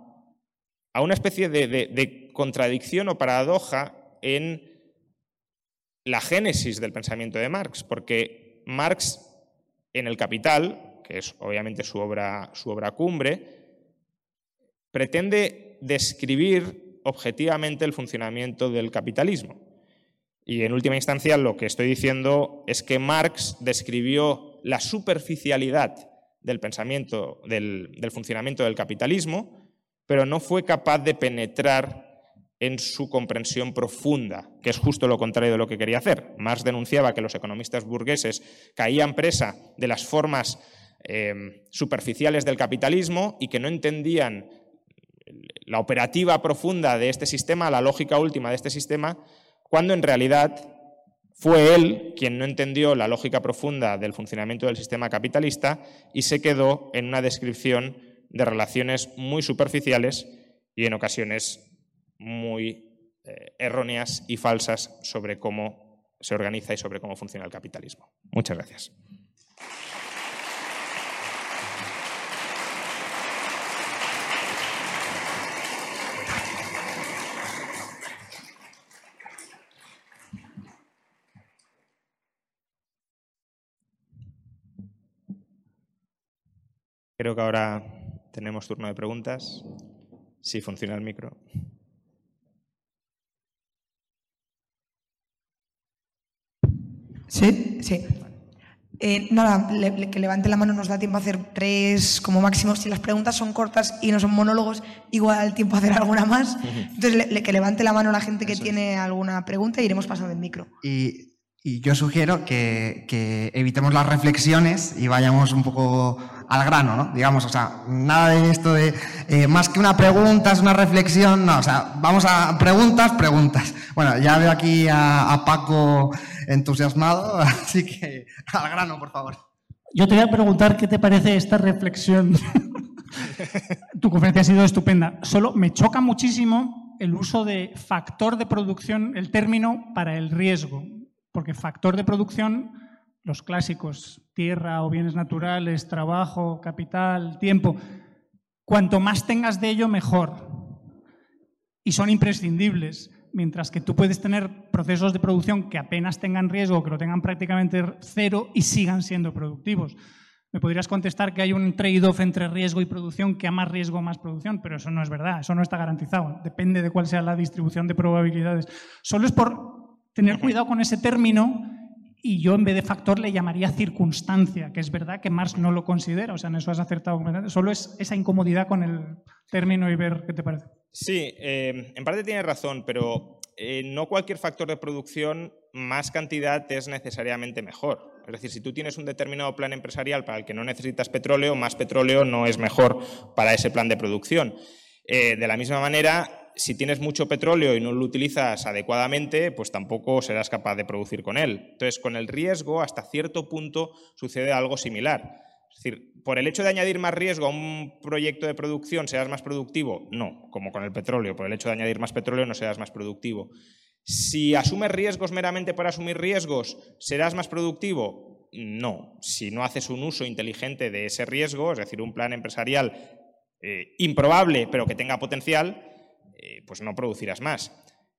a 0.96 1.02
una 1.02 1.12
especie 1.12 1.50
de, 1.50 2.30
contradicción 2.32 3.10
o 3.10 3.18
paradoja 3.18 3.92
en 4.22 4.64
la 6.06 6.22
génesis 6.22 6.80
del 6.80 6.94
pensamiento 6.94 7.38
de 7.38 7.50
Marx, 7.50 7.84
porque 7.84 8.62
Marx 8.64 9.20
en 9.92 10.06
El 10.06 10.16
Capital, 10.16 11.02
que 11.04 11.18
es 11.18 11.34
obviamente 11.38 11.84
su 11.84 11.98
obra, 11.98 12.48
su 12.54 12.70
obra 12.70 12.92
cumbre, 12.92 13.76
pretende 14.90 15.65
describir 15.80 17.00
objetivamente 17.04 17.84
el 17.84 17.92
funcionamiento 17.92 18.70
del 18.70 18.90
capitalismo. 18.90 19.60
Y 20.44 20.62
en 20.62 20.72
última 20.72 20.96
instancia 20.96 21.36
lo 21.36 21.56
que 21.56 21.66
estoy 21.66 21.86
diciendo 21.88 22.64
es 22.66 22.82
que 22.82 22.98
Marx 22.98 23.56
describió 23.60 24.60
la 24.62 24.80
superficialidad 24.80 26.10
del 26.40 26.60
pensamiento, 26.60 27.40
del 27.46 28.10
funcionamiento 28.12 28.62
del 28.62 28.76
capitalismo, 28.76 29.72
pero 30.06 30.24
no 30.24 30.38
fue 30.38 30.64
capaz 30.64 30.98
de 30.98 31.14
penetrar 31.14 32.06
en 32.58 32.78
su 32.78 33.10
comprensión 33.10 33.74
profunda, 33.74 34.48
que 34.62 34.70
es 34.70 34.78
justo 34.78 35.08
lo 35.08 35.18
contrario 35.18 35.52
de 35.52 35.58
lo 35.58 35.66
que 35.66 35.76
quería 35.76 35.98
hacer. 35.98 36.34
Marx 36.38 36.64
denunciaba 36.64 37.12
que 37.12 37.20
los 37.20 37.34
economistas 37.34 37.84
burgueses 37.84 38.42
caían 38.74 39.14
presa 39.14 39.56
de 39.76 39.88
las 39.88 40.06
formas 40.06 40.58
em, 41.04 41.62
superficiales 41.70 42.44
del 42.44 42.56
capitalismo 42.56 43.36
y 43.40 43.48
que 43.48 43.60
no 43.60 43.68
entendían 43.68 44.48
la 45.66 45.78
operativa 45.80 46.40
profunda 46.42 46.98
de 46.98 47.08
este 47.08 47.26
sistema, 47.26 47.70
la 47.70 47.80
lógica 47.80 48.18
última 48.18 48.50
de 48.50 48.56
este 48.56 48.70
sistema, 48.70 49.18
cuando 49.62 49.94
en 49.94 50.02
realidad 50.02 50.76
fue 51.34 51.74
él 51.74 52.14
quien 52.16 52.38
no 52.38 52.44
entendió 52.44 52.94
la 52.94 53.08
lógica 53.08 53.42
profunda 53.42 53.98
del 53.98 54.14
funcionamiento 54.14 54.66
del 54.66 54.76
sistema 54.76 55.10
capitalista 55.10 55.80
y 56.14 56.22
se 56.22 56.40
quedó 56.40 56.90
en 56.94 57.06
una 57.06 57.20
descripción 57.20 57.98
de 58.30 58.44
relaciones 58.44 59.10
muy 59.16 59.42
superficiales 59.42 60.26
y 60.74 60.86
en 60.86 60.94
ocasiones 60.94 61.60
muy 62.18 62.86
eh, 63.24 63.54
erróneas 63.58 64.24
y 64.28 64.36
falsas 64.36 64.98
sobre 65.02 65.38
cómo 65.38 66.14
se 66.20 66.34
organiza 66.34 66.72
y 66.72 66.78
sobre 66.78 67.00
cómo 67.00 67.16
funciona 67.16 67.44
el 67.44 67.52
capitalismo. 67.52 68.08
Muchas 68.32 68.56
gracias. 68.56 68.92
Creo 87.18 87.34
que 87.34 87.40
ahora 87.40 87.82
tenemos 88.32 88.68
turno 88.68 88.88
de 88.88 88.94
preguntas. 88.94 89.64
Si 90.42 90.60
funciona 90.60 90.94
el 90.94 91.00
micro. 91.00 91.36
Sí, 97.26 97.78
sí. 97.82 98.06
Eh, 98.98 99.28
nada, 99.30 99.68
que 100.10 100.20
levante 100.20 100.48
la 100.48 100.56
mano 100.56 100.72
nos 100.72 100.88
da 100.88 100.98
tiempo 100.98 101.16
a 101.16 101.20
hacer 101.20 101.38
tres 101.52 102.20
como 102.20 102.40
máximo. 102.40 102.76
Si 102.76 102.88
las 102.88 103.00
preguntas 103.00 103.34
son 103.34 103.52
cortas 103.52 103.98
y 104.02 104.12
no 104.12 104.20
son 104.20 104.32
monólogos, 104.32 104.82
igual 105.10 105.38
al 105.38 105.54
tiempo 105.54 105.76
a 105.76 105.78
hacer 105.78 105.92
alguna 105.92 106.26
más. 106.26 106.56
Entonces, 106.94 107.42
que 107.42 107.52
levante 107.52 107.82
la 107.82 107.92
mano 107.92 108.12
la 108.12 108.20
gente 108.20 108.46
que 108.46 108.56
tiene 108.56 108.96
alguna 108.96 109.44
pregunta 109.44 109.80
y 109.80 109.86
iremos 109.86 110.06
pasando 110.06 110.32
el 110.32 110.38
micro. 110.38 110.68
Y, 110.82 111.35
yo 111.80 111.94
sugiero 111.94 112.44
que, 112.44 113.04
que 113.08 113.50
evitemos 113.54 113.92
las 113.92 114.06
reflexiones 114.06 114.94
y 114.96 115.08
vayamos 115.08 115.52
un 115.52 115.64
poco 115.64 116.18
al 116.48 116.64
grano, 116.64 116.96
¿no? 116.96 117.12
Digamos, 117.12 117.44
o 117.44 117.48
sea, 117.48 117.82
nada 117.88 118.28
de 118.28 118.50
esto 118.50 118.72
de 118.72 118.94
eh, 119.28 119.48
más 119.48 119.68
que 119.68 119.80
una 119.80 119.96
pregunta, 119.96 120.52
es 120.52 120.60
una 120.60 120.72
reflexión, 120.72 121.44
no, 121.44 121.58
o 121.58 121.62
sea, 121.62 121.94
vamos 121.96 122.24
a 122.24 122.56
preguntas, 122.58 123.12
preguntas. 123.12 123.74
Bueno, 123.94 124.16
ya 124.18 124.38
veo 124.38 124.50
aquí 124.50 124.86
a, 124.88 125.42
Paco 125.44 126.10
entusiasmado, 126.46 127.38
así 127.40 127.84
que 127.84 128.26
al 128.52 128.70
grano, 128.70 128.98
por 128.98 129.10
favor. 129.10 129.36
Yo 129.94 130.06
te 130.06 130.14
voy 130.14 130.24
a 130.24 130.30
preguntar 130.30 130.76
qué 130.76 130.86
te 130.86 130.98
parece 130.98 131.36
esta 131.36 131.58
reflexión. 131.58 132.36
tu 134.00 134.10
conferencia 134.10 134.42
ha 134.42 134.44
sido 134.44 134.64
estupenda. 134.64 135.18
Solo 135.22 135.52
me 135.52 135.72
choca 135.72 136.00
muchísimo 136.00 136.96
el 137.00 137.14
uso 137.14 137.44
de 137.44 137.72
factor 137.74 138.36
de 138.36 138.46
producción, 138.46 139.16
el 139.16 139.30
término 139.30 139.92
para 139.94 140.16
el 140.16 140.30
riesgo, 140.30 140.82
porque 141.36 141.52
factor 141.52 141.96
de 141.96 142.04
producción 142.04 142.72
los 143.22 143.42
clásicos, 143.42 144.22
tierra 144.32 144.82
o 144.82 144.88
bienes 144.88 145.14
naturales, 145.14 145.86
trabajo, 145.86 146.62
capital, 146.62 147.38
tiempo, 147.38 147.76
cuanto 148.64 149.00
más 149.00 149.26
tengas 149.26 149.60
de 149.60 149.68
ello, 149.68 149.86
mejor. 149.86 150.32
Y 151.84 151.92
son 151.92 152.08
imprescindibles. 152.08 153.10
Mientras 153.34 153.70
que 153.70 153.82
tú 153.82 153.94
puedes 153.94 154.18
tener 154.18 154.70
procesos 154.70 155.12
de 155.12 155.18
producción 155.18 155.68
que 155.68 155.76
apenas 155.76 156.18
tengan 156.20 156.48
riesgo, 156.48 156.82
que 156.82 156.88
lo 156.88 156.96
tengan 156.96 157.20
prácticamente 157.20 157.84
cero 158.00 158.48
y 158.54 158.62
sigan 158.62 159.02
siendo 159.02 159.34
productivos. 159.34 159.94
Me 160.54 160.60
podrías 160.60 160.88
contestar 160.88 161.34
que 161.34 161.42
hay 161.42 161.52
un 161.52 161.76
trade-off 161.76 162.20
entre 162.20 162.48
riesgo 162.48 162.80
y 162.80 162.86
producción, 162.86 163.36
que 163.36 163.46
a 163.46 163.50
más 163.50 163.70
riesgo 163.70 164.00
más 164.00 164.16
producción, 164.16 164.62
pero 164.62 164.76
eso 164.76 164.90
no 164.90 165.02
es 165.02 165.10
verdad, 165.10 165.40
eso 165.40 165.54
no 165.54 165.60
está 165.60 165.76
garantizado. 165.76 166.40
Depende 166.42 166.80
de 166.80 166.90
cuál 166.90 167.06
sea 167.06 167.20
la 167.20 167.36
distribución 167.36 167.86
de 167.86 167.94
probabilidades. 167.94 168.66
Solo 169.02 169.26
es 169.26 169.32
por 169.32 169.85
tener 170.16 170.40
cuidado 170.40 170.66
con 170.66 170.80
ese 170.80 170.96
término 170.96 171.62
y 172.22 172.40
yo 172.42 172.54
en 172.54 172.64
vez 172.64 172.74
de 172.74 172.82
factor 172.82 173.18
le 173.18 173.30
llamaría 173.30 173.68
circunstancia, 173.68 174.72
que 174.72 174.80
es 174.80 174.90
verdad 174.90 175.20
que 175.20 175.28
Marx 175.30 175.58
no 175.58 175.70
lo 175.70 175.84
considera, 175.84 176.32
o 176.32 176.38
sea, 176.38 176.48
en 176.48 176.56
eso 176.56 176.70
has 176.70 176.80
acertado. 176.80 177.22
Solo 177.48 177.70
es 177.70 177.94
esa 178.00 178.16
incomodidad 178.16 178.66
con 178.66 178.82
el 178.82 179.18
término 179.50 179.90
y 179.90 179.94
ver 179.94 180.24
qué 180.26 180.32
te 180.32 180.42
parece. 180.42 180.64
Sí, 180.90 181.34
eh, 181.38 181.92
en 181.94 182.04
parte 182.04 182.24
tienes 182.24 182.44
razón, 182.44 182.82
pero 182.86 183.40
eh, 183.58 183.82
no 183.84 184.06
cualquier 184.06 184.38
factor 184.38 184.66
de 184.66 184.78
producción, 184.78 185.52
más 185.74 186.10
cantidad 186.10 186.64
es 186.72 186.88
necesariamente 186.88 187.60
mejor. 187.60 188.10
Es 188.26 188.32
decir, 188.32 188.50
si 188.50 188.60
tú 188.62 188.72
tienes 188.72 188.96
un 188.96 189.04
determinado 189.04 189.54
plan 189.54 189.74
empresarial 189.74 190.24
para 190.24 190.38
el 190.38 190.44
que 190.46 190.54
no 190.54 190.64
necesitas 190.64 191.10
petróleo, 191.10 191.54
más 191.54 191.76
petróleo 191.76 192.24
no 192.24 192.46
es 192.46 192.56
mejor 192.56 192.98
para 193.36 193.52
ese 193.52 193.70
plan 193.70 193.88
de 193.88 193.98
producción. 193.98 194.54
Eh, 195.06 195.36
de 195.36 195.46
la 195.46 195.58
misma 195.58 195.78
manera, 195.78 196.45
si 196.56 196.74
tienes 196.74 197.00
mucho 197.00 197.28
petróleo 197.28 197.76
y 197.76 197.80
no 197.80 197.92
lo 197.92 198.04
utilizas 198.04 198.64
adecuadamente, 198.66 199.52
pues 199.52 199.70
tampoco 199.70 200.22
serás 200.22 200.48
capaz 200.48 200.74
de 200.74 200.86
producir 200.86 201.22
con 201.22 201.36
él. 201.36 201.68
Entonces, 201.72 201.98
con 201.98 202.16
el 202.16 202.28
riesgo, 202.28 202.80
hasta 202.80 203.02
cierto 203.02 203.48
punto 203.48 203.92
sucede 204.16 204.52
algo 204.52 204.78
similar. 204.78 205.42
Es 205.70 205.82
decir, 205.82 206.22
por 206.24 206.38
el 206.38 206.46
hecho 206.46 206.62
de 206.62 206.70
añadir 206.70 206.98
más 206.98 207.12
riesgo 207.12 207.46
a 207.46 207.50
un 207.50 207.98
proyecto 208.00 208.46
de 208.46 208.54
producción, 208.54 209.06
¿serás 209.06 209.28
más 209.28 209.42
productivo? 209.42 210.08
No, 210.10 210.48
como 210.50 210.72
con 210.72 210.82
el 210.82 210.92
petróleo. 210.92 211.36
Por 211.36 211.46
el 211.46 211.52
hecho 211.52 211.68
de 211.68 211.74
añadir 211.74 211.98
más 211.98 212.14
petróleo, 212.14 212.46
no 212.46 212.54
serás 212.54 212.78
más 212.78 212.90
productivo. 212.90 213.50
Si 214.02 214.54
asumes 214.54 214.90
riesgos 214.90 215.32
meramente 215.32 215.74
por 215.74 215.86
asumir 215.86 216.16
riesgos, 216.16 216.78
¿serás 216.98 217.34
más 217.34 217.48
productivo? 217.48 218.48
No. 218.52 219.18
Si 219.20 219.50
no 219.50 219.62
haces 219.62 219.90
un 219.90 220.02
uso 220.02 220.24
inteligente 220.24 220.90
de 220.90 221.04
ese 221.04 221.26
riesgo, 221.26 221.72
es 221.72 221.78
decir, 221.78 222.00
un 222.00 222.14
plan 222.14 222.32
empresarial 222.32 222.92
eh, 223.60 223.94
improbable 223.98 224.68
pero 224.70 224.86
que 224.86 224.94
tenga 224.94 225.18
potencial, 225.18 225.95
eh, 226.36 226.62
pues 226.66 226.82
no 226.82 226.94
producirás 226.94 227.40
más. 227.40 227.72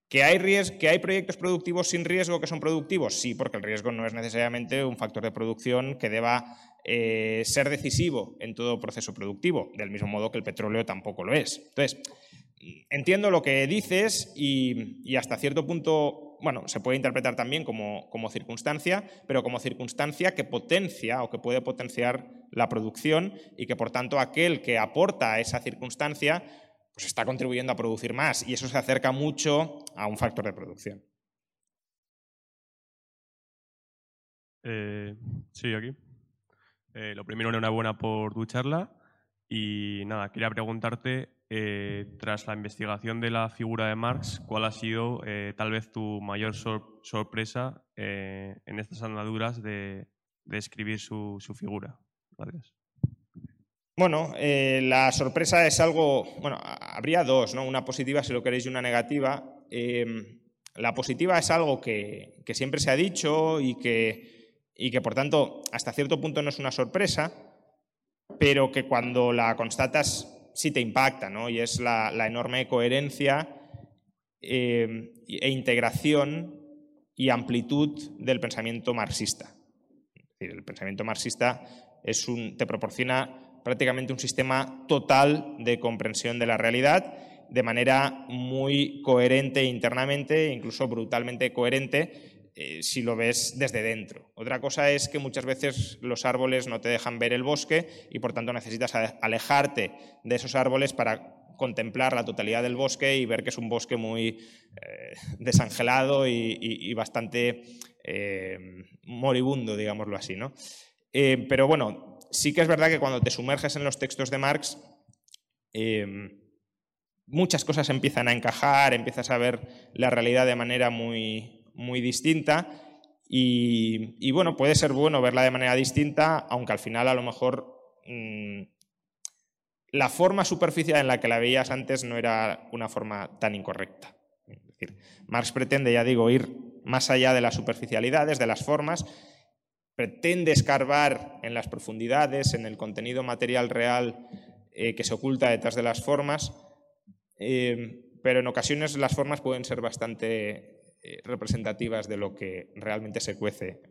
¿Que 0.10 0.24
hay, 0.24 0.40
¿Que 0.80 0.88
hay 0.88 1.00
proyectos 1.00 1.36
productivos 1.36 1.90
sin 1.90 2.06
riesgo 2.06 2.40
que 2.40 2.48
son 2.48 2.62
productivos? 2.62 3.14
Sí, 3.16 3.36
porque 3.36 3.58
el 3.58 3.64
riesgo 3.64 3.92
no 3.92 4.06
es 4.06 4.14
necesariamente 4.14 4.86
un 4.86 4.96
factor 4.96 5.22
de 5.22 5.32
producción 5.32 5.98
que 5.98 6.10
deba 6.10 6.58
eh, 6.86 7.42
ser 7.44 7.70
decisivo 7.70 8.38
en 8.40 8.56
todo 8.56 8.80
proceso 8.80 9.14
productivo, 9.14 9.70
del 9.76 9.92
mismo 9.92 10.08
modo 10.08 10.32
que 10.32 10.38
el 10.38 10.46
petróleo 10.46 10.86
tampoco 10.86 11.26
lo 11.26 11.34
es. 11.34 11.62
Entonces, 11.70 12.00
entiendo 12.90 13.32
lo 13.32 13.42
que 13.42 13.68
dices 13.68 14.32
y, 14.36 15.16
hasta 15.18 15.38
cierto 15.38 15.66
punto, 15.66 16.38
bueno, 16.42 16.68
se 16.68 16.80
puede 16.80 16.96
interpretar 16.96 17.36
también 17.36 17.64
como, 17.64 18.30
circunstancia, 18.32 19.04
pero 19.28 19.44
como 19.44 19.60
circunstancia 19.60 20.36
que 20.36 20.44
potencia 20.44 21.24
o 21.24 21.30
que 21.30 21.40
puede 21.40 21.62
potenciar 21.62 22.30
la 22.52 22.70
producción 22.70 23.34
y 23.58 23.66
que 23.66 23.76
por 23.76 23.92
tanto 23.92 24.20
aquel 24.20 24.62
que 24.62 24.78
aporta 24.78 25.40
esa 25.40 25.60
circunstancia 25.60 26.44
pues 26.98 27.06
está 27.06 27.26
contribuyendo 27.26 27.72
a 27.72 27.76
producir 27.76 28.12
más 28.12 28.48
y 28.48 28.54
eso 28.54 28.68
se 28.68 28.76
acerca 28.76 29.12
mucho 29.12 29.86
a 29.96 30.08
un 30.08 30.18
factor 30.18 30.44
de 30.44 30.52
producción. 30.52 31.04
Eh, 34.64 35.16
sí, 35.52 35.76
aquí. 35.76 35.96
Eh, 36.96 37.14
lo 37.14 37.24
primero, 37.24 37.50
enhorabuena 37.50 38.00
por 38.00 38.34
tu 38.34 38.48
charla. 38.48 38.92
Y 39.48 40.06
nada, 40.08 40.32
quería 40.32 40.50
preguntarte 40.50 41.30
eh, 41.52 42.18
tras 42.18 42.48
la 42.48 42.56
investigación 42.56 43.22
de 43.22 43.30
la 43.30 43.50
figura 43.50 43.90
de 43.90 43.96
Marx, 43.96 44.42
¿cuál 44.48 44.66
ha 44.66 44.72
sido 44.72 45.22
tal 45.56 45.70
vez 45.70 45.92
tu 45.92 46.20
mayor 46.20 46.56
sorpresa 46.56 47.86
en 47.96 48.80
estas 48.80 49.04
andaduras 49.04 49.62
de, 49.62 50.08
escribir 50.50 51.00
su, 51.00 51.38
figura? 51.56 52.00
Gracias. 52.36 52.77
Bueno, 54.00 54.32
la 54.38 55.12
sorpresa 55.12 55.66
es 55.66 55.80
algo, 55.80 56.24
bueno, 56.40 56.60
habría 56.62 57.24
dos, 57.24 57.56
¿no? 57.56 57.66
Una 57.66 57.84
positiva, 57.84 58.22
si 58.22 58.32
lo 58.32 58.44
queréis, 58.44 58.68
y 58.68 58.70
una 58.70 58.82
negativa. 58.82 59.56
Em, 59.72 60.40
la 60.76 60.94
positiva 60.94 61.40
es 61.40 61.50
algo 61.50 61.82
que, 61.82 62.44
que, 62.46 62.54
siempre 62.54 62.80
se 62.80 62.92
ha 62.92 62.96
dicho 62.96 63.60
y 63.60 63.80
que, 63.80 64.62
y 64.76 64.92
que, 64.92 65.02
por 65.02 65.16
tanto, 65.16 65.64
hasta 65.72 65.94
cierto 65.94 66.22
punto 66.22 66.44
no 66.44 66.50
es 66.50 66.60
una 66.60 66.72
sorpresa, 66.72 67.34
pero 68.38 68.72
que 68.72 68.88
cuando 68.88 69.34
la 69.34 69.56
constatas 69.56 70.32
sí 70.54 70.70
te 70.70 70.80
impacta, 70.80 71.32
¿no? 71.32 71.50
Y 71.50 71.60
es 71.60 71.80
la, 71.80 72.12
enorme 72.28 72.68
coherencia 72.68 73.50
eh, 74.42 75.12
e 75.28 75.50
integración 75.50 76.62
y 77.16 77.30
amplitud 77.30 78.12
del 78.20 78.40
pensamiento 78.40 78.94
marxista. 78.94 79.56
el 80.40 80.64
pensamiento 80.64 81.04
marxista 81.04 81.64
es 82.04 82.28
un, 82.28 82.58
te 82.58 82.68
proporciona 82.68 83.47
prácticamente 83.68 84.14
un 84.14 84.20
sistema 84.20 84.86
total 84.88 85.58
de 85.60 85.78
comprensión 85.78 86.40
de 86.40 86.46
la 86.46 86.56
realidad 86.56 87.18
de 87.50 87.64
manera 87.64 88.24
muy 88.30 89.02
coherente 89.02 89.66
internamente, 89.66 90.54
incluso 90.54 90.88
brutalmente 90.88 91.52
coherente, 91.52 92.54
eh, 92.56 92.82
si 92.82 93.02
lo 93.02 93.18
ves 93.18 93.60
desde 93.60 93.84
dentro. 93.84 94.32
Otra 94.36 94.62
cosa 94.62 94.90
es 94.92 95.10
que 95.10 95.20
muchas 95.20 95.44
veces 95.44 95.98
los 96.00 96.24
árboles 96.24 96.68
no 96.68 96.80
te 96.80 96.88
dejan 96.88 97.20
ver 97.20 97.34
el 97.34 97.44
bosque 97.44 98.08
y 98.10 98.20
por 98.20 98.32
tanto 98.32 98.54
necesitas 98.54 98.96
alejarte 98.96 99.92
de 100.24 100.36
esos 100.38 100.56
árboles 100.56 100.94
para 100.94 101.36
contemplar 101.58 102.14
la 102.14 102.24
totalidad 102.24 102.64
del 102.64 102.78
bosque 102.78 103.18
y 103.18 103.26
ver 103.26 103.44
que 103.44 103.50
es 103.50 103.58
un 103.58 103.68
bosque 103.68 103.98
muy 103.98 104.40
eh, 104.82 105.14
desangelado 105.40 106.26
y, 106.26 106.94
bastante 106.94 107.64
eh, 108.06 108.58
moribundo, 109.04 109.76
digámoslo 109.76 110.16
así. 110.16 110.38
¿no? 110.38 110.54
pero 111.12 111.68
bueno, 111.68 112.17
sí 112.32 112.54
que 112.54 112.62
es 112.62 112.68
verdad 112.68 112.90
que 112.90 113.00
cuando 113.00 113.22
te 113.22 113.32
sumerges 113.32 113.76
en 113.76 113.84
los 113.84 114.00
textos 114.00 114.30
de 114.30 114.38
Marx, 114.38 114.78
muchas 117.28 117.66
cosas 117.66 117.90
empiezan 117.90 118.28
a 118.28 118.34
encajar, 118.34 118.94
empiezas 118.94 119.30
a 119.30 119.38
ver 119.38 119.90
la 119.94 120.10
realidad 120.10 120.46
de 120.46 120.56
manera 120.56 120.90
muy, 120.90 121.66
muy 121.74 122.02
distinta 122.02 122.70
y, 123.30 124.32
bueno, 124.32 124.56
puede 124.56 124.76
ser 124.76 124.94
bueno 124.94 125.22
verla 125.22 125.44
de 125.44 125.52
manera 125.52 125.76
distinta, 125.76 126.38
aunque 126.38 126.72
al 126.72 126.80
final 126.80 127.08
a 127.08 127.14
lo 127.14 127.24
mejor 127.24 127.76
mm, 128.06 128.62
la 129.92 130.10
forma 130.10 130.46
superficial 130.46 131.00
en 131.00 131.08
la 131.08 131.20
que 131.20 131.28
la 131.28 131.40
veías 131.40 131.72
antes 131.72 132.04
no 132.04 132.18
era 132.18 132.70
una 132.72 132.90
forma 132.90 133.38
tan 133.40 133.56
incorrecta. 133.56 134.16
Marx 135.28 135.52
pretende, 135.52 135.92
ya 135.92 136.04
digo, 136.04 136.30
ir 136.30 136.48
más 136.86 137.10
allá 137.10 137.34
de 137.34 137.42
las 137.42 137.56
superficialidades, 137.56 138.40
de 138.40 138.48
las 138.48 138.64
formas, 138.64 139.06
pretende 139.98 140.52
escarbar 140.52 141.40
en 141.42 141.56
las 141.56 141.68
profundidades, 141.68 142.54
en 142.54 142.68
el 142.68 142.78
contenido 142.78 143.24
material 143.24 143.70
real 143.70 144.28
eh, 144.72 144.94
que 144.94 145.04
se 145.04 145.16
oculta 145.16 145.50
detrás 145.50 145.74
de 145.74 145.82
las 145.82 146.04
formas, 146.06 146.54
eh, 147.40 148.04
pero 148.22 148.40
en 148.40 148.48
ocasiones 148.48 148.96
las 148.96 149.16
formas 149.16 149.42
pueden 149.42 149.66
ser 149.66 149.82
bastante 149.82 150.94
eh, 151.02 151.18
representativas 151.24 152.08
de 152.08 152.18
lo 152.18 152.36
que 152.36 152.72
realmente 152.76 153.20
se 153.20 153.38
cuece 153.38 153.82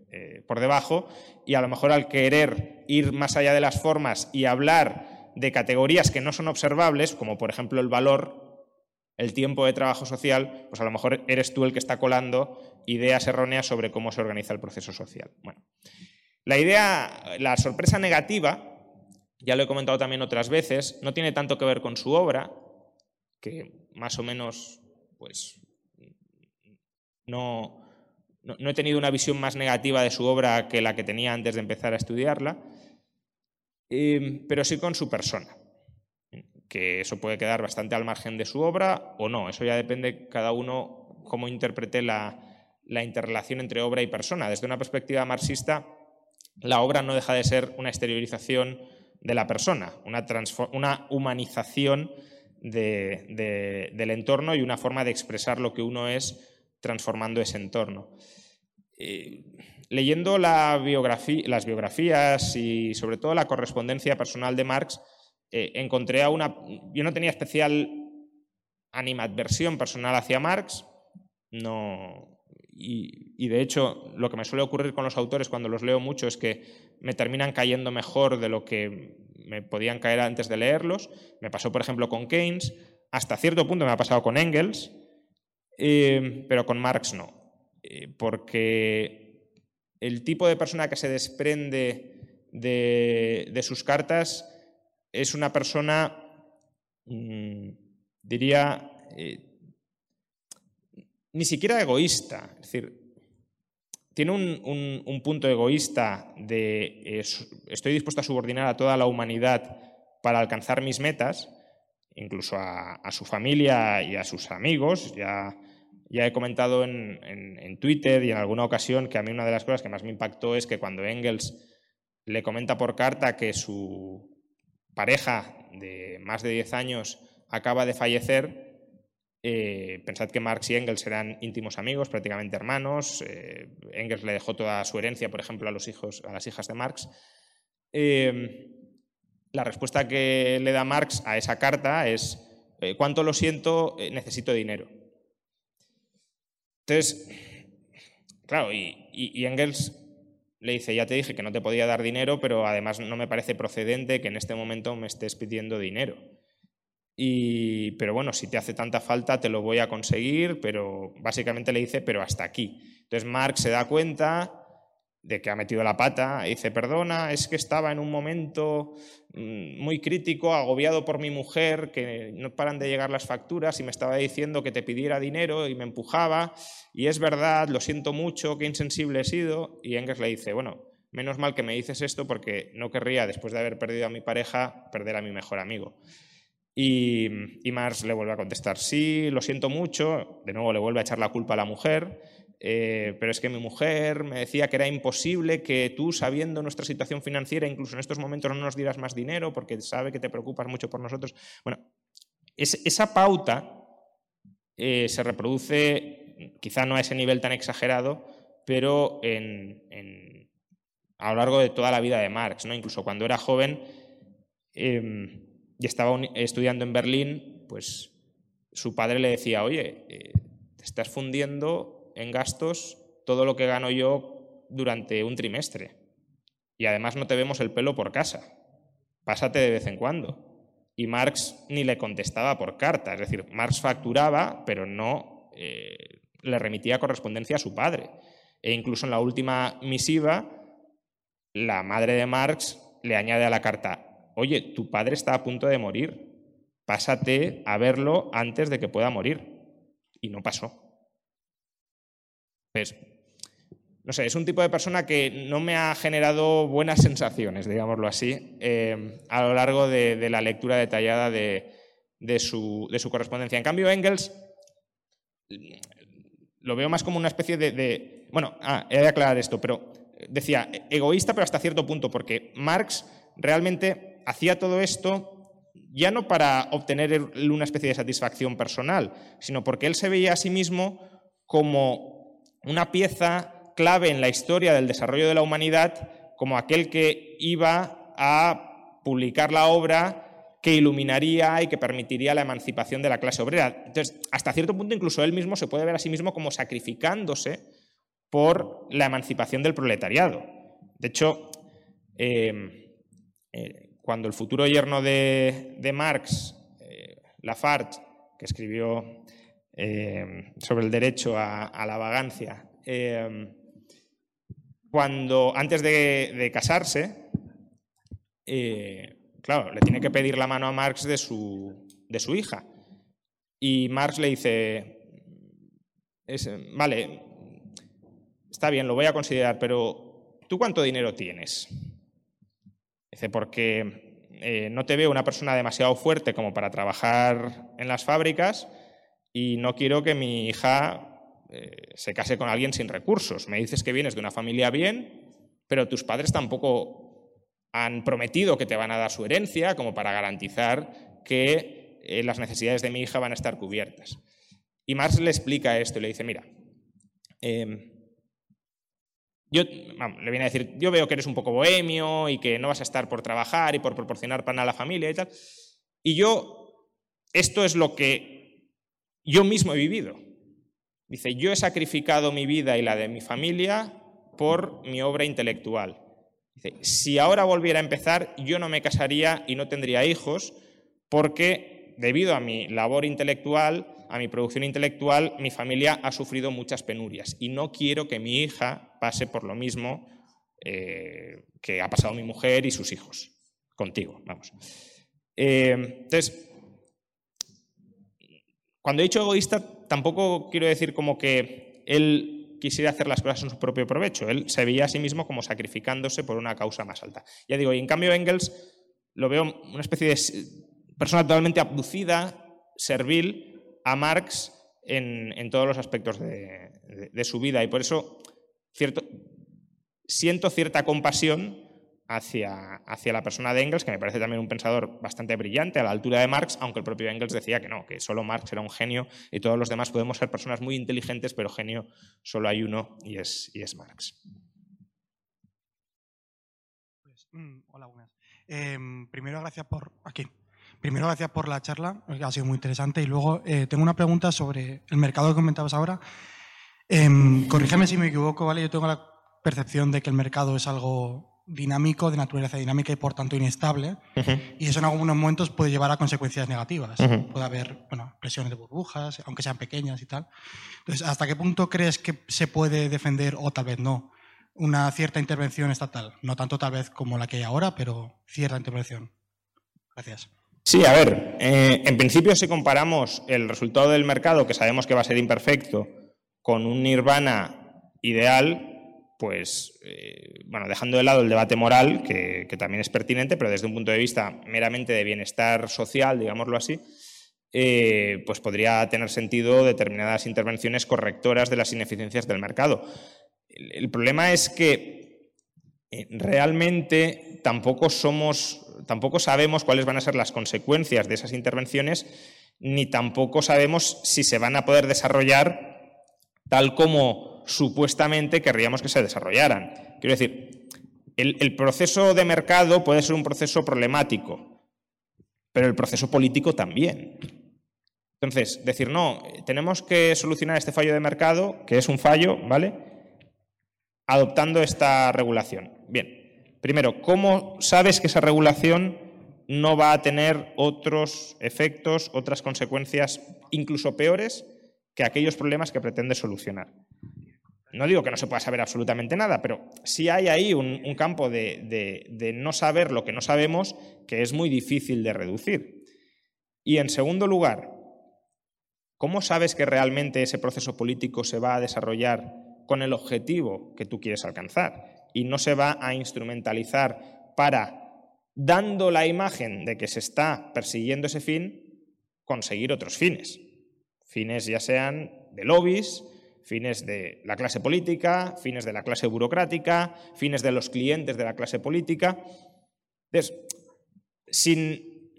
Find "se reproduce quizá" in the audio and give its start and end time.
205.08-206.86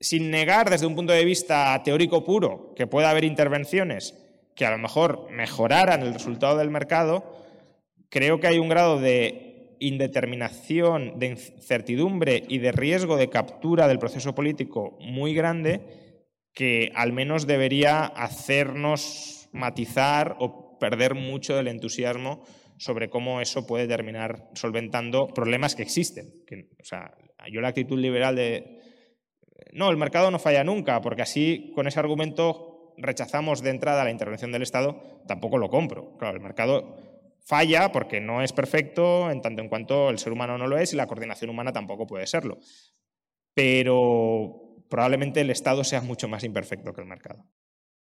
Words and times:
sin 0.00 0.30
negar 0.32 0.68
desde 0.68 0.86
un 0.86 0.96
punto 0.96 1.12
de 1.12 1.24
vista 1.24 1.80
teórico 1.84 2.24
puro 2.24 2.74
que 2.74 2.88
pueda 2.88 3.10
haber 3.10 3.22
intervenciones 3.24 4.16
que 4.56 4.66
a 4.66 4.72
lo 4.72 4.78
mejor 4.78 5.30
mejoraran 5.30 6.02
el 6.02 6.12
resultado 6.12 6.58
del 6.58 6.70
mercado, 6.70 7.24
creo 8.08 8.40
que 8.40 8.48
hay 8.48 8.58
un 8.58 8.68
grado 8.68 8.98
de 8.98 9.76
indeterminación, 9.78 11.20
de 11.20 11.26
incertidumbre 11.28 12.42
y 12.48 12.58
de 12.58 12.72
riesgo 12.72 13.16
de 13.16 13.30
captura 13.30 13.86
del 13.86 14.00
proceso 14.00 14.34
político 14.34 14.98
muy 15.00 15.32
grande 15.32 15.80
que 16.52 16.90
al 16.96 17.12
menos 17.12 17.46
debería 17.46 18.04
hacernos 18.04 19.39
matizar 19.52 20.36
o 20.38 20.78
perder 20.78 21.14
mucho 21.14 21.56
del 21.56 21.68
entusiasmo 21.68 22.42
sobre 22.78 23.10
cómo 23.10 23.40
eso 23.40 23.66
puede 23.66 23.86
terminar 23.86 24.48
solventando 24.54 25.26
problemas 25.28 25.74
que 25.74 25.82
existen. 25.82 26.32
o 26.80 26.84
sea, 26.84 27.14
yo 27.50 27.60
la 27.60 27.68
actitud 27.68 27.98
liberal 27.98 28.36
de 28.36 28.80
no, 29.72 29.90
el 29.90 29.96
mercado 29.96 30.30
no 30.30 30.38
falla 30.38 30.64
nunca, 30.64 31.00
porque 31.00 31.22
así 31.22 31.72
con 31.74 31.86
ese 31.86 32.00
argumento 32.00 32.94
rechazamos 32.96 33.62
de 33.62 33.70
entrada 33.70 34.04
la 34.04 34.10
intervención 34.10 34.52
del 34.52 34.62
Estado, 34.62 35.22
tampoco 35.26 35.58
lo 35.58 35.68
compro. 35.68 36.16
Claro, 36.18 36.36
el 36.36 36.42
mercado 36.42 36.96
falla 37.40 37.92
porque 37.92 38.20
no 38.20 38.42
es 38.42 38.52
perfecto 38.52 39.30
en 39.30 39.40
tanto 39.40 39.62
en 39.62 39.68
cuanto 39.68 40.10
el 40.10 40.18
ser 40.18 40.32
humano 40.32 40.58
no 40.58 40.66
lo 40.66 40.78
es 40.78 40.92
y 40.92 40.96
la 40.96 41.06
coordinación 41.06 41.50
humana 41.50 41.72
tampoco 41.72 42.06
puede 42.06 42.26
serlo. 42.26 42.58
Pero 43.54 44.84
probablemente 44.88 45.40
el 45.40 45.50
Estado 45.50 45.84
sea 45.84 46.00
mucho 46.00 46.28
más 46.28 46.44
imperfecto 46.44 46.92
que 46.92 47.00
el 47.00 47.06
mercado. 47.06 47.44